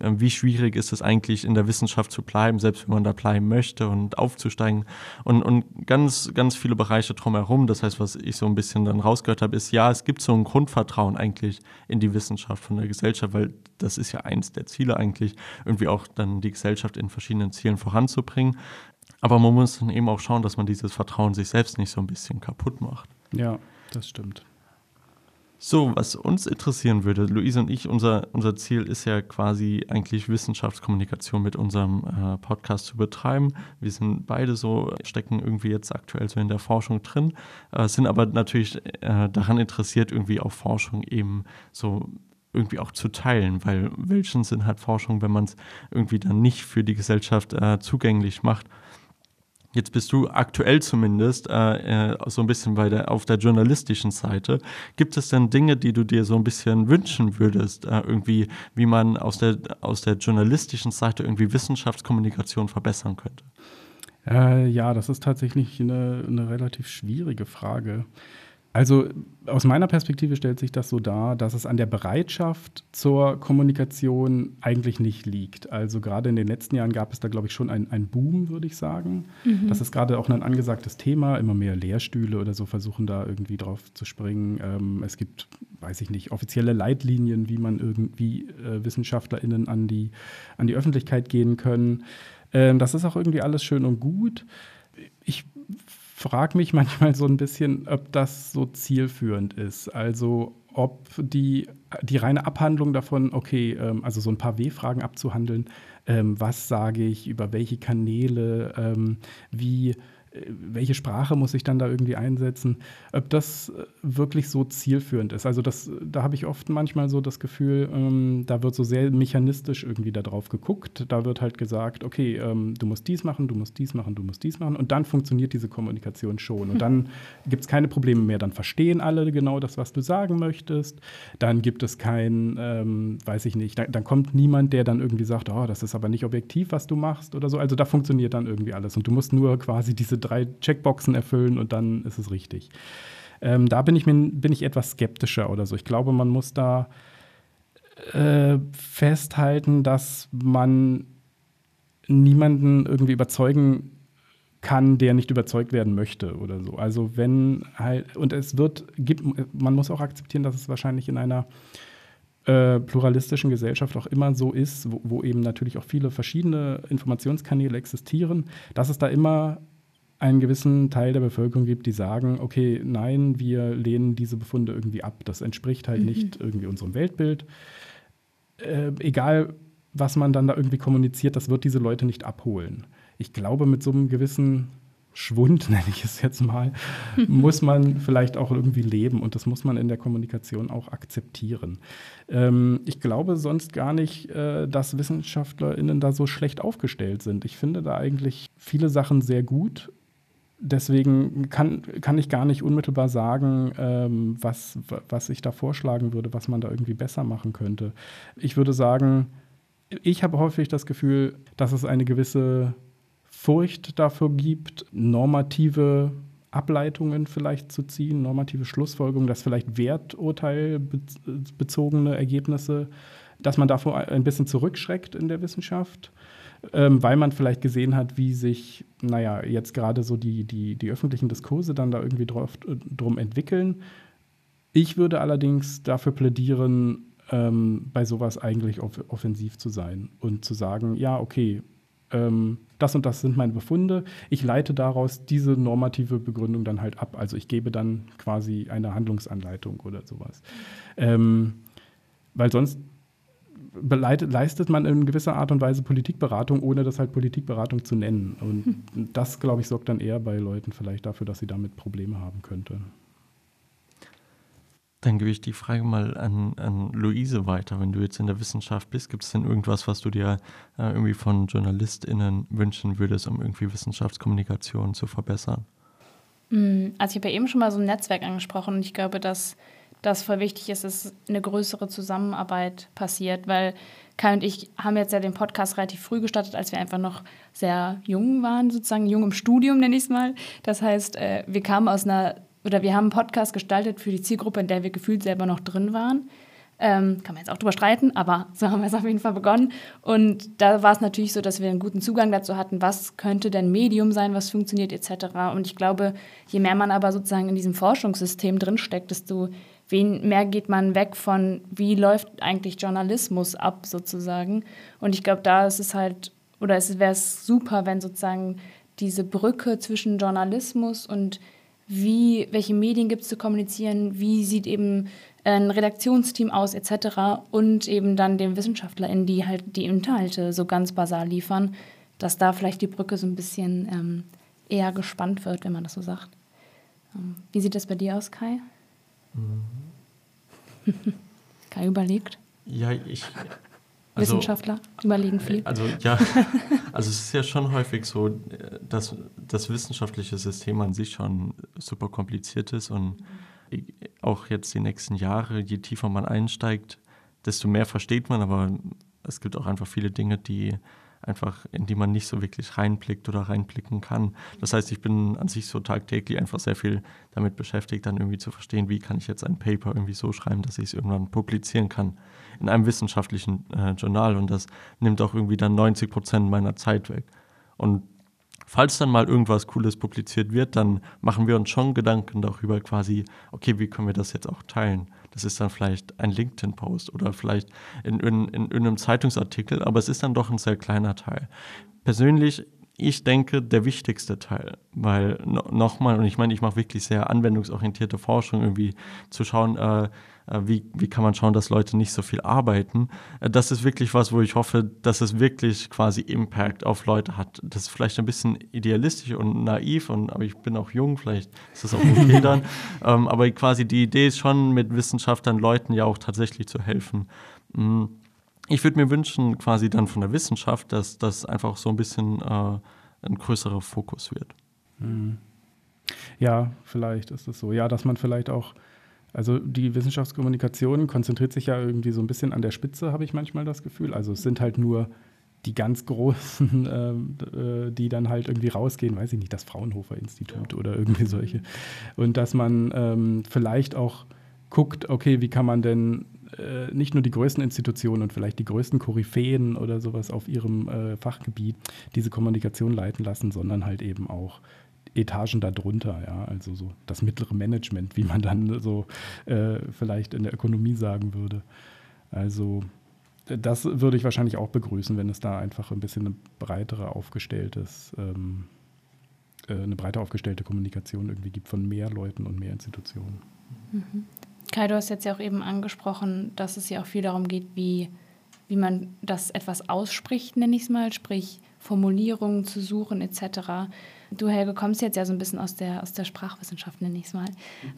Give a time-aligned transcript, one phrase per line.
[0.00, 3.12] Ähm, wie schwierig ist es eigentlich in der Wissenschaft zu bleiben, selbst wenn man da
[3.12, 4.84] bleiben möchte und aufzusteigen
[5.24, 7.66] und, und ganz, ganz viele Bereiche drumherum.
[7.66, 10.32] Das heißt, was ich so ein bisschen dann rausgehört habe, ist, ja, es gibt so
[10.32, 11.58] ein Grundvertrauen eigentlich
[11.88, 15.34] in die Wissenschaft von der Gesellschaft, weil das ist ja eins der Ziele eigentlich,
[15.64, 18.56] irgendwie auch dann die Gesellschaft in verschiedenen Zielen voranzubringen.
[19.20, 22.00] Aber man muss dann eben auch schauen, dass man dieses Vertrauen sich selbst nicht so
[22.00, 23.08] ein bisschen kaputt macht.
[23.32, 23.58] Ja,
[23.90, 24.44] das stimmt.
[25.66, 30.28] So, was uns interessieren würde, Luise und ich, unser, unser Ziel ist ja quasi eigentlich
[30.28, 33.54] Wissenschaftskommunikation mit unserem äh, Podcast zu betreiben.
[33.80, 37.32] Wir sind beide so, stecken irgendwie jetzt aktuell so in der Forschung drin,
[37.72, 42.10] äh, sind aber natürlich äh, daran interessiert, irgendwie auch Forschung eben so
[42.52, 45.56] irgendwie auch zu teilen, weil welchen Sinn hat Forschung, wenn man es
[45.90, 48.66] irgendwie dann nicht für die Gesellschaft äh, zugänglich macht?
[49.74, 54.12] Jetzt bist du aktuell zumindest äh, äh, so ein bisschen bei der, auf der journalistischen
[54.12, 54.60] Seite.
[54.94, 58.46] Gibt es denn Dinge, die du dir so ein bisschen wünschen würdest, äh, irgendwie,
[58.76, 63.44] wie man aus der, aus der journalistischen Seite irgendwie Wissenschaftskommunikation verbessern könnte?
[64.26, 68.06] Äh, ja, das ist tatsächlich eine, eine relativ schwierige Frage.
[68.74, 69.08] Also
[69.46, 74.56] aus meiner Perspektive stellt sich das so dar, dass es an der Bereitschaft zur Kommunikation
[74.62, 75.70] eigentlich nicht liegt.
[75.70, 78.66] Also gerade in den letzten Jahren gab es da, glaube ich, schon einen Boom, würde
[78.66, 79.26] ich sagen.
[79.44, 79.68] Mhm.
[79.68, 81.36] Das ist gerade auch ein angesagtes Thema.
[81.36, 84.58] Immer mehr Lehrstühle oder so versuchen da irgendwie drauf zu springen.
[84.60, 85.46] Ähm, es gibt,
[85.80, 90.10] weiß ich nicht, offizielle Leitlinien, wie man irgendwie äh, WissenschaftlerInnen an die,
[90.56, 92.02] an die Öffentlichkeit gehen können.
[92.52, 94.44] Ähm, das ist auch irgendwie alles schön und gut.
[95.24, 95.44] Ich
[96.24, 99.88] frage mich manchmal so ein bisschen, ob das so zielführend ist.
[99.88, 101.68] Also ob die,
[102.02, 105.66] die reine Abhandlung davon, okay, ähm, also so ein paar W-Fragen abzuhandeln,
[106.06, 109.18] ähm, was sage ich, über welche Kanäle, ähm,
[109.50, 109.96] wie
[110.46, 112.78] welche Sprache muss ich dann da irgendwie einsetzen,
[113.12, 115.46] ob das äh, wirklich so zielführend ist.
[115.46, 119.10] Also das, da habe ich oft manchmal so das Gefühl, ähm, da wird so sehr
[119.10, 121.06] mechanistisch irgendwie da drauf geguckt.
[121.08, 124.22] Da wird halt gesagt, okay, ähm, du musst dies machen, du musst dies machen, du
[124.24, 126.70] musst dies machen und dann funktioniert diese Kommunikation schon.
[126.70, 127.08] Und dann
[127.48, 128.38] gibt es keine Probleme mehr.
[128.38, 131.00] Dann verstehen alle genau das, was du sagen möchtest.
[131.38, 135.24] Dann gibt es kein, ähm, weiß ich nicht, da, dann kommt niemand, der dann irgendwie
[135.24, 137.58] sagt, oh, das ist aber nicht objektiv, was du machst oder so.
[137.58, 138.96] Also da funktioniert dann irgendwie alles.
[138.96, 142.70] Und du musst nur quasi diese drei Checkboxen erfüllen und dann ist es richtig.
[143.40, 145.76] Ähm, da bin ich, mir, bin ich etwas skeptischer oder so.
[145.76, 146.88] Ich glaube, man muss da
[148.12, 151.06] äh, festhalten, dass man
[152.08, 153.90] niemanden irgendwie überzeugen
[154.60, 156.76] kann, der nicht überzeugt werden möchte oder so.
[156.76, 161.18] Also wenn halt, und es wird, gibt, man muss auch akzeptieren, dass es wahrscheinlich in
[161.18, 161.46] einer
[162.46, 167.76] äh, pluralistischen Gesellschaft auch immer so ist, wo, wo, eben natürlich auch viele verschiedene Informationskanäle
[167.76, 169.60] existieren, dass es da immer
[170.18, 175.02] einen gewissen Teil der Bevölkerung gibt, die sagen, okay, nein, wir lehnen diese Befunde irgendwie
[175.02, 175.24] ab.
[175.24, 176.06] Das entspricht halt mhm.
[176.06, 177.44] nicht irgendwie unserem Weltbild.
[178.58, 179.54] Äh, egal,
[179.92, 182.86] was man dann da irgendwie kommuniziert, das wird diese Leute nicht abholen.
[183.18, 184.68] Ich glaube, mit so einem gewissen
[185.12, 186.72] Schwund, nenne ich es jetzt mal,
[187.28, 191.78] muss man vielleicht auch irgendwie leben und das muss man in der Kommunikation auch akzeptieren.
[192.28, 197.44] Ähm, ich glaube sonst gar nicht, äh, dass WissenschaftlerInnen da so schlecht aufgestellt sind.
[197.44, 199.92] Ich finde da eigentlich viele Sachen sehr gut
[200.58, 206.32] deswegen kann, kann ich gar nicht unmittelbar sagen, ähm, was, was ich da vorschlagen würde,
[206.32, 207.92] was man da irgendwie besser machen könnte.
[208.36, 209.26] Ich würde sagen,
[210.02, 212.74] ich habe häufig das Gefühl, dass es eine gewisse
[213.24, 216.12] Furcht dafür gibt, normative
[216.50, 222.88] Ableitungen vielleicht zu ziehen, normative Schlussfolgerungen, dass vielleicht werturteilbezogene Ergebnisse,
[223.40, 226.12] dass man davor ein bisschen zurückschreckt in der Wissenschaft,
[226.72, 230.90] ähm, weil man vielleicht gesehen hat, wie sich, naja, jetzt gerade so die, die, die
[230.90, 233.82] öffentlichen Diskurse dann da irgendwie drauf, drum entwickeln.
[234.72, 240.54] Ich würde allerdings dafür plädieren, ähm, bei sowas eigentlich off offensiv zu sein und zu
[240.54, 241.62] sagen, ja, okay,
[242.10, 244.04] ähm, das und das sind meine Befunde.
[244.30, 247.16] Ich leite daraus diese normative Begründung dann halt ab.
[247.18, 250.42] Also ich gebe dann quasi eine Handlungsanleitung oder sowas.
[250.96, 251.54] Ähm,
[252.34, 252.78] weil sonst
[253.74, 258.36] leistet man in gewisser Art und Weise Politikberatung, ohne das halt Politikberatung zu nennen.
[258.40, 259.12] Und hm.
[259.12, 262.42] das, glaube ich, sorgt dann eher bei Leuten vielleicht dafür, dass sie damit Probleme haben
[262.42, 262.92] könnten.
[265.00, 267.78] Dann gebe ich die Frage mal an, an Luise weiter.
[267.78, 270.38] Wenn du jetzt in der Wissenschaft bist, gibt es denn irgendwas, was du dir
[270.78, 275.66] äh, irgendwie von JournalistInnen wünschen würdest, um irgendwie Wissenschaftskommunikation zu verbessern?
[276.48, 279.20] Hm, also ich habe ja eben schon mal so ein Netzwerk angesprochen und ich glaube,
[279.20, 279.56] dass
[280.04, 283.74] das voll wichtig ist, dass eine größere Zusammenarbeit passiert, weil
[284.16, 287.22] Kai und ich haben jetzt ja den Podcast relativ früh gestartet, als wir einfach noch
[287.52, 290.34] sehr jung waren, sozusagen jung im Studium nenne ich es mal.
[290.62, 294.22] Das heißt, äh, wir kamen aus einer oder wir haben einen Podcast gestaltet für die
[294.22, 296.30] Zielgruppe, in der wir gefühlt selber noch drin waren.
[296.78, 299.32] Ähm, kann man jetzt auch drüber streiten, aber so haben wir es auf jeden Fall
[299.32, 299.72] begonnen.
[300.00, 303.50] Und da war es natürlich so, dass wir einen guten Zugang dazu hatten, was könnte
[303.50, 305.26] denn Medium sein, was funktioniert etc.
[305.54, 306.14] Und ich glaube,
[306.48, 309.48] je mehr man aber sozusagen in diesem Forschungssystem drinsteckt, desto
[310.02, 314.64] mehr geht man weg von, wie läuft eigentlich Journalismus ab sozusagen.
[315.00, 318.56] Und ich glaube, da ist es halt, oder es wäre es super, wenn sozusagen
[318.98, 321.38] diese Brücke zwischen Journalismus und
[321.86, 325.08] wie, welche Medien gibt es zu kommunizieren, wie sieht eben
[325.44, 327.42] ein Redaktionsteam aus etc.
[327.50, 331.74] und eben dann den WissenschaftlerInnen, die halt die Inhalte so ganz basal liefern,
[332.18, 334.24] dass da vielleicht die Brücke so ein bisschen ähm,
[334.68, 336.30] eher gespannt wird, wenn man das so sagt.
[337.14, 338.60] Ähm, wie sieht das bei dir aus, Kai?
[339.34, 339.83] Mhm.
[341.70, 342.38] Kai überlegt.
[342.66, 343.24] Ja, ich,
[344.14, 345.62] also, Wissenschaftler überlegen viel.
[345.64, 346.18] Also ja,
[346.92, 348.40] also es ist ja schon häufig so,
[348.88, 353.16] dass das wissenschaftliche System an sich schon super kompliziert ist und
[354.20, 356.98] auch jetzt die nächsten Jahre, je tiefer man einsteigt,
[357.44, 358.70] desto mehr versteht man, aber
[359.24, 360.78] es gibt auch einfach viele Dinge, die
[361.26, 364.34] einfach, in die man nicht so wirklich reinblickt oder reinblicken kann.
[364.60, 368.38] Das heißt, ich bin an sich so tagtäglich einfach sehr viel damit beschäftigt, dann irgendwie
[368.38, 371.30] zu verstehen, wie kann ich jetzt ein Paper irgendwie so schreiben, dass ich es irgendwann
[371.30, 372.18] publizieren kann
[372.60, 374.36] in einem wissenschaftlichen äh, Journal.
[374.36, 374.66] Und das
[375.00, 377.24] nimmt auch irgendwie dann 90 Prozent meiner Zeit weg.
[377.76, 378.02] Und
[378.66, 383.24] falls dann mal irgendwas Cooles publiziert wird, dann machen wir uns schon Gedanken darüber quasi,
[383.52, 385.08] okay, wie können wir das jetzt auch teilen?
[385.34, 387.68] Das ist dann vielleicht ein LinkedIn-Post oder vielleicht
[388.04, 391.48] in, in, in, in einem Zeitungsartikel, aber es ist dann doch ein sehr kleiner Teil.
[392.04, 392.64] Persönlich
[392.96, 397.28] ich denke, der wichtigste Teil, weil no, nochmal, und ich meine, ich mache wirklich sehr
[397.28, 398.94] anwendungsorientierte Forschung, irgendwie
[399.30, 400.08] zu schauen, äh,
[400.46, 403.08] wie, wie kann man schauen, dass Leute nicht so viel arbeiten.
[403.40, 407.36] Äh, das ist wirklich was, wo ich hoffe, dass es wirklich quasi Impact auf Leute
[407.36, 407.60] hat.
[407.62, 411.50] Das ist vielleicht ein bisschen idealistisch und naiv, und, aber ich bin auch jung, vielleicht
[411.72, 412.62] ist das auch okay dann.
[413.04, 417.28] ähm, aber quasi die Idee ist schon, mit Wissenschaftlern Leuten ja auch tatsächlich zu helfen.
[417.72, 418.04] Mm,
[418.68, 422.40] ich würde mir wünschen, quasi dann von der Wissenschaft, dass das einfach so ein bisschen
[422.40, 422.78] äh,
[423.22, 424.54] ein größerer Fokus wird.
[424.98, 425.38] Mhm.
[426.38, 427.72] Ja, vielleicht ist es so.
[427.72, 428.74] Ja, dass man vielleicht auch
[429.34, 433.34] also die Wissenschaftskommunikation konzentriert sich ja irgendwie so ein bisschen an der Spitze, habe ich
[433.34, 434.14] manchmal das Gefühl.
[434.14, 435.10] Also es sind halt nur
[435.66, 436.86] die ganz Großen,
[437.56, 440.78] äh, die dann halt irgendwie rausgehen, weiß ich nicht, das Fraunhofer Institut ja.
[440.78, 441.62] oder irgendwie solche.
[442.16, 444.24] Und dass man ähm, vielleicht auch
[444.70, 446.26] guckt, okay, wie kann man denn
[446.58, 450.88] äh, nicht nur die größten Institutionen und vielleicht die größten Koryphäen oder sowas auf ihrem
[450.88, 451.74] äh, Fachgebiet
[452.14, 454.60] diese Kommunikation leiten lassen, sondern halt eben auch
[455.14, 459.06] Etagen darunter, ja, also so das mittlere Management, wie man dann so
[459.46, 461.62] äh, vielleicht in der Ökonomie sagen würde.
[462.30, 462.82] Also
[463.46, 468.12] das würde ich wahrscheinlich auch begrüßen, wenn es da einfach ein bisschen eine breitere aufgestelltes,
[468.16, 468.64] ähm,
[469.68, 473.38] äh, eine breiter aufgestellte Kommunikation irgendwie gibt von mehr Leuten und mehr Institutionen.
[473.92, 474.24] Mhm.
[474.72, 477.68] Kai, du hast jetzt ja auch eben angesprochen, dass es ja auch viel darum geht,
[477.74, 478.08] wie,
[478.68, 483.90] wie man das etwas ausspricht, nenne ich es mal, sprich Formulierungen zu suchen etc.
[484.30, 487.26] Du, Helge, kommst jetzt ja so ein bisschen aus der, aus der Sprachwissenschaft, nenne ich
[487.26, 487.44] es mal.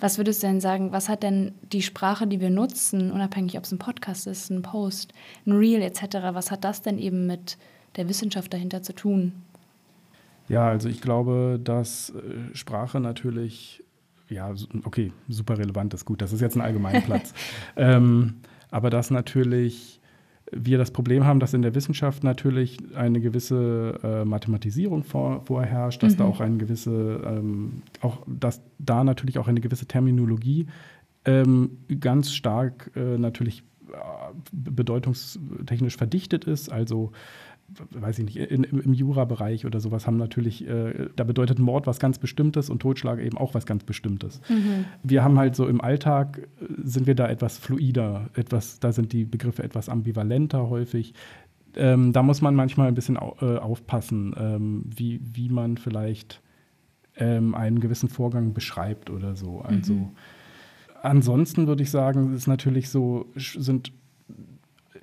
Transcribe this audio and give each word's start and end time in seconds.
Was 0.01 0.19
würdest 0.19 0.43
du 0.43 0.49
denn 0.49 0.61
sagen, 0.61 0.91
was 0.91 1.09
hat 1.09 1.23
denn 1.23 1.55
die 1.73 1.83
Sprache, 1.83 2.27
die 2.27 2.41
wir 2.41 2.51
nutzen, 2.51 3.13
unabhängig 3.13 3.57
ob 3.57 3.65
es 3.65 3.73
ein 3.73 3.79
Podcast 3.79 4.27
ist, 4.27 4.51
ein 4.51 4.63
Post, 4.63 5.13
ein 5.47 5.53
Reel 5.53 5.83
etc., 5.83 6.19
was 6.33 6.51
hat 6.51 6.65
das 6.65 6.83
denn 6.83 6.99
eben 6.99 7.27
mit 7.27 7.57
der 7.95 8.09
Wissenschaft 8.09 8.53
dahinter 8.53 8.83
zu 8.83 8.93
tun? 8.93 9.33
Ja, 10.49 10.69
also 10.69 10.89
ich 10.89 11.01
glaube, 11.01 11.61
dass 11.63 12.11
äh, 12.11 12.55
Sprache 12.55 13.01
natürlich, 13.01 13.83
ja, 14.29 14.53
okay, 14.85 15.13
super 15.29 15.59
relevant 15.59 15.95
ist 15.95 16.05
gut, 16.05 16.23
das 16.23 16.33
ist 16.33 16.41
jetzt 16.41 16.57
ein 16.57 16.61
Allgemeinplatz. 16.61 17.35
ähm, 17.77 18.35
aber 18.71 18.91
dass 18.91 19.11
natürlich 19.11 20.01
wir 20.53 20.79
das 20.79 20.91
Problem 20.91 21.25
haben, 21.25 21.41
dass 21.41 21.55
in 21.55 21.63
der 21.63 21.75
Wissenschaft 21.75 22.23
natürlich 22.23 22.79
eine 22.95 23.21
gewisse 23.21 23.99
äh, 24.03 24.25
Mathematisierung 24.25 25.03
vor, 25.03 25.43
vorherrscht, 25.45 26.03
dass 26.03 26.15
mhm. 26.15 26.19
da 26.19 26.25
auch 26.25 26.41
eine 26.41 26.57
gewisse, 26.57 27.21
ähm, 27.27 27.83
auch 28.01 28.19
dass 28.27 28.63
da 28.79 29.03
natürlich 29.05 29.39
auch 29.39 29.49
eine 29.49 29.61
gewisse 29.61 29.87
Terminologie 29.87 30.67
ähm, 31.25 31.79
ganz 32.01 32.33
stark 32.33 32.93
äh, 32.95 33.19
natürlich 33.19 33.65
äh, 33.93 33.97
bedeutungstechnisch 34.53 35.97
verdichtet 35.97 36.45
ist. 36.45 36.71
Also 36.71 37.13
weiß 37.69 38.21
ich 38.21 38.25
nicht, 38.25 38.37
in, 38.37 38.65
im 38.65 38.93
Jura-Bereich 38.93 39.67
oder 39.67 39.81
sowas 39.81 40.07
haben 40.07 40.17
natürlich, 40.17 40.67
äh, 40.69 41.09
da 41.17 41.25
bedeutet 41.25 41.59
Mord 41.59 41.87
was 41.87 41.99
ganz 41.99 42.19
Bestimmtes 42.19 42.71
und 42.71 42.81
Totschlag 42.81 43.19
eben 43.19 43.37
auch 43.37 43.55
was 43.55 43.67
ganz 43.67 43.85
Bestimmtes. 43.85 44.41
Mhm. 44.49 44.85
Wir 45.03 45.25
haben 45.25 45.39
halt 45.39 45.57
so 45.57 45.67
im 45.67 45.81
Alltag, 45.81 46.49
äh, 46.61 46.67
sind 46.85 47.07
wir 47.07 47.15
da 47.15 47.29
etwas 47.29 47.59
fluider, 47.59 48.31
etwas, 48.35 48.79
da 48.79 48.93
sind 48.93 49.13
die 49.13 49.25
Begriffe 49.25 49.63
etwas 49.63 49.89
ambivalenter 49.89 50.71
häufig. 50.71 51.15
Ähm, 51.75 52.13
da 52.13 52.23
muss 52.23 52.41
man 52.41 52.55
manchmal 52.55 52.89
ein 52.89 52.95
bisschen 52.95 53.17
au 53.17 53.37
äh, 53.41 53.59
aufpassen, 53.59 54.35
ähm, 54.39 54.85
wie, 54.87 55.21
wie 55.23 55.49
man 55.49 55.77
vielleicht 55.77 56.41
ähm, 57.17 57.55
einen 57.55 57.81
gewissen 57.81 58.09
Vorgang 58.09 58.55
beschreibt 58.55 59.11
oder 59.11 59.37
so. 59.37 59.61
Also 59.61 59.93
mhm. 59.93 60.11
ansonsten 61.03 61.67
würde 61.67 61.83
ich 61.83 61.91
sagen, 61.91 62.33
ist 62.33 62.47
natürlich 62.47 62.89
so, 62.89 63.27
sind 63.35 63.93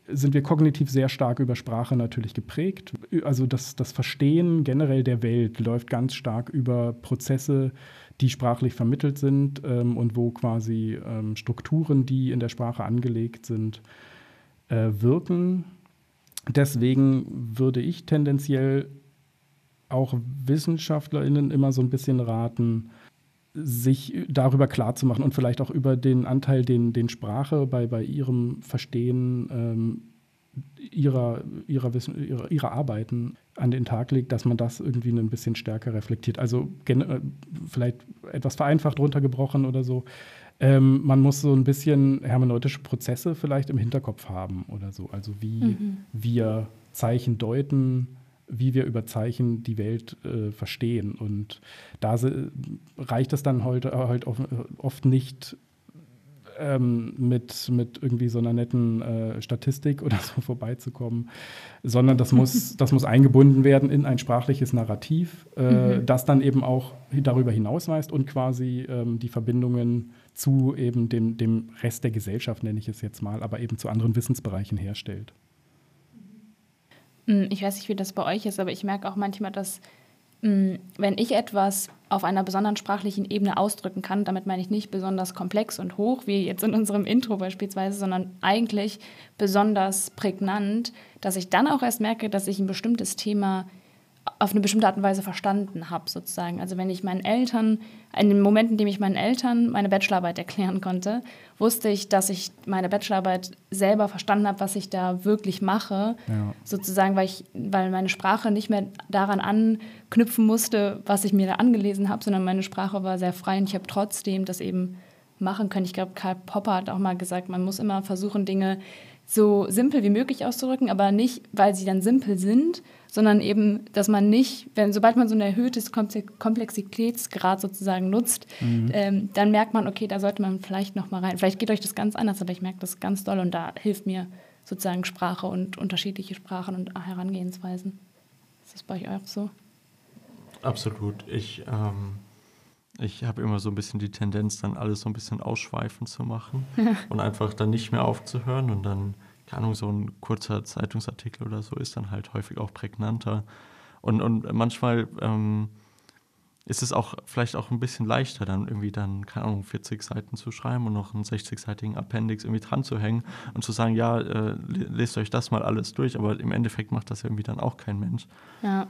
sind 0.07 0.33
wir 0.33 0.43
kognitiv 0.43 0.89
sehr 0.89 1.07
stark 1.09 1.39
über 1.39 1.55
Sprache 1.55 1.95
natürlich 1.95 2.33
geprägt. 2.33 2.93
Also 3.23 3.45
das, 3.45 3.75
das 3.75 3.91
Verstehen 3.91 4.63
generell 4.63 5.03
der 5.03 5.23
Welt 5.23 5.59
läuft 5.59 5.89
ganz 5.89 6.13
stark 6.13 6.49
über 6.49 6.93
Prozesse, 6.93 7.71
die 8.21 8.29
sprachlich 8.29 8.73
vermittelt 8.73 9.17
sind 9.17 9.61
ähm, 9.65 9.97
und 9.97 10.15
wo 10.15 10.31
quasi 10.31 10.99
ähm, 11.05 11.35
Strukturen, 11.35 12.05
die 12.05 12.31
in 12.31 12.39
der 12.39 12.49
Sprache 12.49 12.83
angelegt 12.83 13.45
sind, 13.45 13.81
äh, 14.67 14.89
wirken. 14.91 15.65
Deswegen 16.49 17.25
würde 17.57 17.79
ich 17.81 18.05
tendenziell 18.05 18.89
auch 19.89 20.15
WissenschaftlerInnen 20.45 21.51
immer 21.51 21.71
so 21.71 21.81
ein 21.81 21.89
bisschen 21.89 22.19
raten, 22.19 22.89
sich 23.53 24.25
darüber 24.29 24.67
klarzumachen 24.67 25.23
und 25.23 25.33
vielleicht 25.33 25.61
auch 25.61 25.69
über 25.69 25.95
den 25.95 26.25
Anteil, 26.25 26.63
den, 26.63 26.91
den 26.93 27.09
Sprache 27.09 27.67
bei, 27.67 27.87
bei 27.87 28.03
ihrem 28.03 28.61
Verstehen 28.61 29.47
ähm, 29.51 30.01
ihrer, 30.91 31.43
ihrer, 31.67 31.93
Wissen, 31.93 32.27
ihrer, 32.27 32.51
ihrer 32.51 32.71
Arbeiten 32.71 33.35
an 33.55 33.71
den 33.71 33.85
Tag 33.85 34.11
legt, 34.11 34.31
dass 34.31 34.45
man 34.45 34.57
das 34.57 34.79
irgendwie 34.79 35.09
ein 35.09 35.29
bisschen 35.29 35.55
stärker 35.55 35.93
reflektiert. 35.93 36.39
Also 36.39 36.69
äh, 36.85 37.19
vielleicht 37.67 38.05
etwas 38.31 38.55
vereinfacht 38.55 38.99
runtergebrochen 38.99 39.65
oder 39.65 39.83
so. 39.83 40.03
Ähm, 40.59 41.01
man 41.03 41.19
muss 41.19 41.41
so 41.41 41.53
ein 41.53 41.63
bisschen 41.63 42.23
hermeneutische 42.23 42.79
Prozesse 42.79 43.35
vielleicht 43.35 43.69
im 43.69 43.77
Hinterkopf 43.77 44.29
haben 44.29 44.65
oder 44.67 44.91
so. 44.91 45.09
Also 45.11 45.33
wie 45.39 45.63
mhm. 45.63 45.97
wir 46.11 46.67
Zeichen 46.91 47.37
deuten, 47.37 48.07
wie 48.47 48.73
wir 48.73 48.85
über 48.85 49.05
Zeichen 49.05 49.63
die 49.63 49.77
Welt 49.77 50.17
äh, 50.23 50.51
verstehen. 50.51 51.15
Und 51.15 51.61
da 51.99 52.17
reicht 52.97 53.33
es 53.33 53.43
dann 53.43 53.63
heute 53.63 53.91
halt 53.91 54.25
oft 54.77 55.05
nicht 55.05 55.57
ähm, 56.59 57.13
mit, 57.17 57.69
mit 57.69 57.99
irgendwie 58.01 58.27
so 58.27 58.39
einer 58.39 58.53
netten 58.53 59.01
äh, 59.01 59.41
Statistik 59.41 60.01
oder 60.01 60.17
so 60.17 60.41
vorbeizukommen, 60.41 61.29
sondern 61.83 62.17
das 62.17 62.31
muss, 62.31 62.75
das 62.77 62.91
muss 62.91 63.05
eingebunden 63.05 63.63
werden 63.63 63.89
in 63.89 64.05
ein 64.05 64.17
sprachliches 64.17 64.73
Narrativ, 64.73 65.47
äh, 65.57 65.97
mhm. 65.97 66.05
das 66.05 66.25
dann 66.25 66.41
eben 66.41 66.63
auch 66.63 66.93
darüber 67.11 67.51
hinausweist 67.51 68.11
und 68.11 68.25
quasi 68.27 68.85
ähm, 68.87 69.19
die 69.19 69.29
Verbindungen 69.29 70.11
zu 70.33 70.75
eben 70.75 71.09
dem, 71.09 71.37
dem 71.37 71.69
Rest 71.81 72.03
der 72.03 72.11
Gesellschaft, 72.11 72.63
nenne 72.63 72.79
ich 72.79 72.87
es 72.87 73.01
jetzt 73.01 73.21
mal, 73.21 73.43
aber 73.43 73.59
eben 73.59 73.77
zu 73.77 73.89
anderen 73.89 74.15
Wissensbereichen 74.15 74.77
herstellt. 74.77 75.33
Hm, 77.27 77.47
ich 77.49 77.63
weiß 77.63 77.75
nicht, 77.75 77.89
wie 77.89 77.95
das 77.95 78.13
bei 78.13 78.25
euch 78.25 78.45
ist, 78.45 78.59
aber 78.59 78.71
ich 78.71 78.83
merke 78.83 79.09
auch 79.09 79.15
manchmal, 79.15 79.51
dass 79.51 79.81
hm, 80.43 80.79
wenn 80.97 81.17
ich 81.17 81.31
etwas 81.31 81.87
auf 82.09 82.25
einer 82.25 82.43
besonderen 82.43 82.75
sprachlichen 82.75 83.23
Ebene 83.25 83.55
ausdrücken 83.55 84.01
kann, 84.01 84.25
damit 84.25 84.45
meine 84.45 84.61
ich 84.61 84.69
nicht 84.69 84.91
besonders 84.91 85.33
komplex 85.33 85.79
und 85.79 85.97
hoch, 85.97 86.23
wie 86.25 86.45
jetzt 86.45 86.63
in 86.63 86.73
unserem 86.73 87.05
Intro 87.05 87.37
beispielsweise, 87.37 87.97
sondern 87.97 88.35
eigentlich 88.41 88.99
besonders 89.37 90.11
prägnant, 90.11 90.91
dass 91.21 91.37
ich 91.37 91.49
dann 91.49 91.67
auch 91.67 91.81
erst 91.81 92.01
merke, 92.01 92.29
dass 92.29 92.47
ich 92.47 92.59
ein 92.59 92.67
bestimmtes 92.67 93.15
Thema 93.15 93.67
auf 94.43 94.51
eine 94.51 94.59
bestimmte 94.59 94.87
Art 94.87 94.97
und 94.97 95.03
Weise 95.03 95.21
verstanden 95.21 95.89
habe, 95.89 96.09
sozusagen. 96.09 96.59
Also 96.59 96.75
wenn 96.75 96.89
ich 96.89 97.01
meinen 97.01 97.23
Eltern, 97.23 97.79
in 98.17 98.27
dem 98.27 98.41
Moment, 98.41 98.71
in 98.71 98.77
dem 98.77 98.87
ich 98.87 98.99
meinen 98.99 99.15
Eltern 99.15 99.69
meine 99.69 99.87
Bachelorarbeit 99.87 100.37
erklären 100.37 100.81
konnte, 100.81 101.21
wusste 101.57 101.87
ich, 101.87 102.09
dass 102.09 102.29
ich 102.29 102.51
meine 102.65 102.89
Bachelorarbeit 102.89 103.51
selber 103.71 104.09
verstanden 104.09 104.45
habe, 104.45 104.59
was 104.59 104.75
ich 104.75 104.89
da 104.89 105.23
wirklich 105.23 105.61
mache, 105.61 106.17
ja. 106.27 106.53
sozusagen, 106.65 107.15
weil, 107.15 107.23
ich, 107.23 107.45
weil 107.53 107.89
meine 107.89 108.09
Sprache 108.09 108.51
nicht 108.51 108.69
mehr 108.69 108.83
daran 109.07 109.39
anknüpfen 109.39 110.45
musste, 110.45 111.01
was 111.05 111.23
ich 111.23 111.31
mir 111.31 111.47
da 111.47 111.53
angelesen 111.53 112.09
habe, 112.09 112.21
sondern 112.21 112.43
meine 112.43 112.63
Sprache 112.63 113.01
war 113.01 113.17
sehr 113.17 113.31
frei 113.31 113.59
und 113.59 113.69
ich 113.69 113.75
habe 113.75 113.87
trotzdem 113.87 114.43
das 114.43 114.59
eben 114.59 114.97
machen 115.39 115.69
können. 115.69 115.85
Ich 115.85 115.93
glaube, 115.93 116.11
Karl 116.15 116.35
Popper 116.35 116.75
hat 116.75 116.89
auch 116.89 116.99
mal 116.99 117.15
gesagt, 117.15 117.47
man 117.47 117.63
muss 117.63 117.79
immer 117.79 118.03
versuchen, 118.03 118.43
Dinge 118.43 118.79
so 119.25 119.67
simpel 119.69 120.03
wie 120.03 120.09
möglich 120.09 120.45
auszudrücken, 120.45 120.89
aber 120.89 121.13
nicht, 121.13 121.43
weil 121.53 121.73
sie 121.75 121.85
dann 121.85 122.01
simpel 122.01 122.37
sind, 122.37 122.83
sondern 123.13 123.41
eben, 123.41 123.85
dass 123.93 124.07
man 124.07 124.31
nicht, 124.31 124.71
wenn 124.73 124.91
sobald 124.91 125.17
man 125.17 125.27
so 125.27 125.35
ein 125.35 125.41
erhöhtes 125.41 125.91
Komplexitätsgrad 125.91 127.61
sozusagen 127.61 128.09
nutzt, 128.09 128.47
mhm. 128.59 128.89
ähm, 128.91 129.29
dann 129.35 129.51
merkt 129.51 129.75
man, 129.75 129.87
okay, 129.87 130.07
da 130.07 130.19
sollte 130.19 130.41
man 130.41 130.61
vielleicht 130.61 130.95
noch 130.95 131.11
mal 131.11 131.19
rein. 131.19 131.37
Vielleicht 131.37 131.59
geht 131.59 131.69
euch 131.69 131.79
das 131.79 131.93
ganz 131.93 132.15
anders, 132.15 132.41
aber 132.41 132.51
ich 132.51 132.63
merke 132.63 132.79
das 132.79 132.99
ganz 132.99 133.23
doll 133.23 133.37
und 133.37 133.51
da 133.51 133.71
hilft 133.79 134.07
mir 134.07 134.25
sozusagen 134.63 135.05
Sprache 135.05 135.45
und 135.45 135.77
unterschiedliche 135.77 136.33
Sprachen 136.33 136.73
und 136.73 136.91
Herangehensweisen. 136.99 137.99
Ist 138.65 138.73
das 138.73 138.81
bei 138.81 138.95
euch 138.95 139.07
auch 139.07 139.25
so? 139.25 139.51
Absolut. 140.63 141.23
Ich 141.27 141.63
ähm 141.67 142.15
ich 142.99 143.23
habe 143.23 143.41
immer 143.41 143.59
so 143.59 143.69
ein 143.69 143.75
bisschen 143.75 143.99
die 143.99 144.11
Tendenz, 144.11 144.61
dann 144.61 144.77
alles 144.77 145.01
so 145.01 145.09
ein 145.09 145.13
bisschen 145.13 145.41
ausschweifend 145.41 146.09
zu 146.09 146.23
machen 146.23 146.65
und 147.09 147.19
einfach 147.19 147.53
dann 147.53 147.71
nicht 147.71 147.91
mehr 147.91 148.05
aufzuhören 148.05 148.69
und 148.69 148.83
dann, 148.83 149.15
keine 149.53 149.65
Ahnung, 149.65 149.75
so 149.75 149.91
ein 149.91 150.19
kurzer 150.19 150.63
Zeitungsartikel 150.63 151.45
oder 151.45 151.61
so 151.61 151.75
ist 151.75 151.95
dann 151.95 152.09
halt 152.09 152.33
häufig 152.33 152.57
auch 152.57 152.73
prägnanter. 152.73 153.43
Und, 154.01 154.21
und 154.21 154.51
manchmal 154.51 155.07
ähm, 155.21 155.69
ist 156.65 156.81
es 156.81 156.91
auch 156.91 157.13
vielleicht 157.25 157.55
auch 157.55 157.69
ein 157.69 157.79
bisschen 157.79 158.07
leichter, 158.07 158.45
dann 158.45 158.67
irgendwie 158.67 158.91
dann, 158.91 159.25
keine 159.27 159.45
Ahnung, 159.45 159.63
40 159.63 160.01
Seiten 160.01 160.37
zu 160.37 160.51
schreiben 160.51 160.87
und 160.87 160.93
noch 160.93 161.13
einen 161.13 161.23
60-seitigen 161.23 161.95
Appendix 161.97 162.45
irgendwie 162.45 162.61
dran 162.61 162.83
zu 162.83 162.97
hängen 162.97 163.23
und 163.53 163.63
zu 163.63 163.71
sagen, 163.71 163.95
ja, 163.95 164.19
äh, 164.19 164.55
lest 164.67 165.17
euch 165.17 165.29
das 165.29 165.51
mal 165.51 165.61
alles 165.61 165.93
durch, 165.93 166.17
aber 166.17 166.39
im 166.39 166.51
Endeffekt 166.51 166.91
macht 166.91 167.11
das 167.11 167.23
irgendwie 167.23 167.43
dann 167.43 167.59
auch 167.59 167.77
kein 167.77 167.99
Mensch. 167.99 168.27
Ja. 168.63 168.87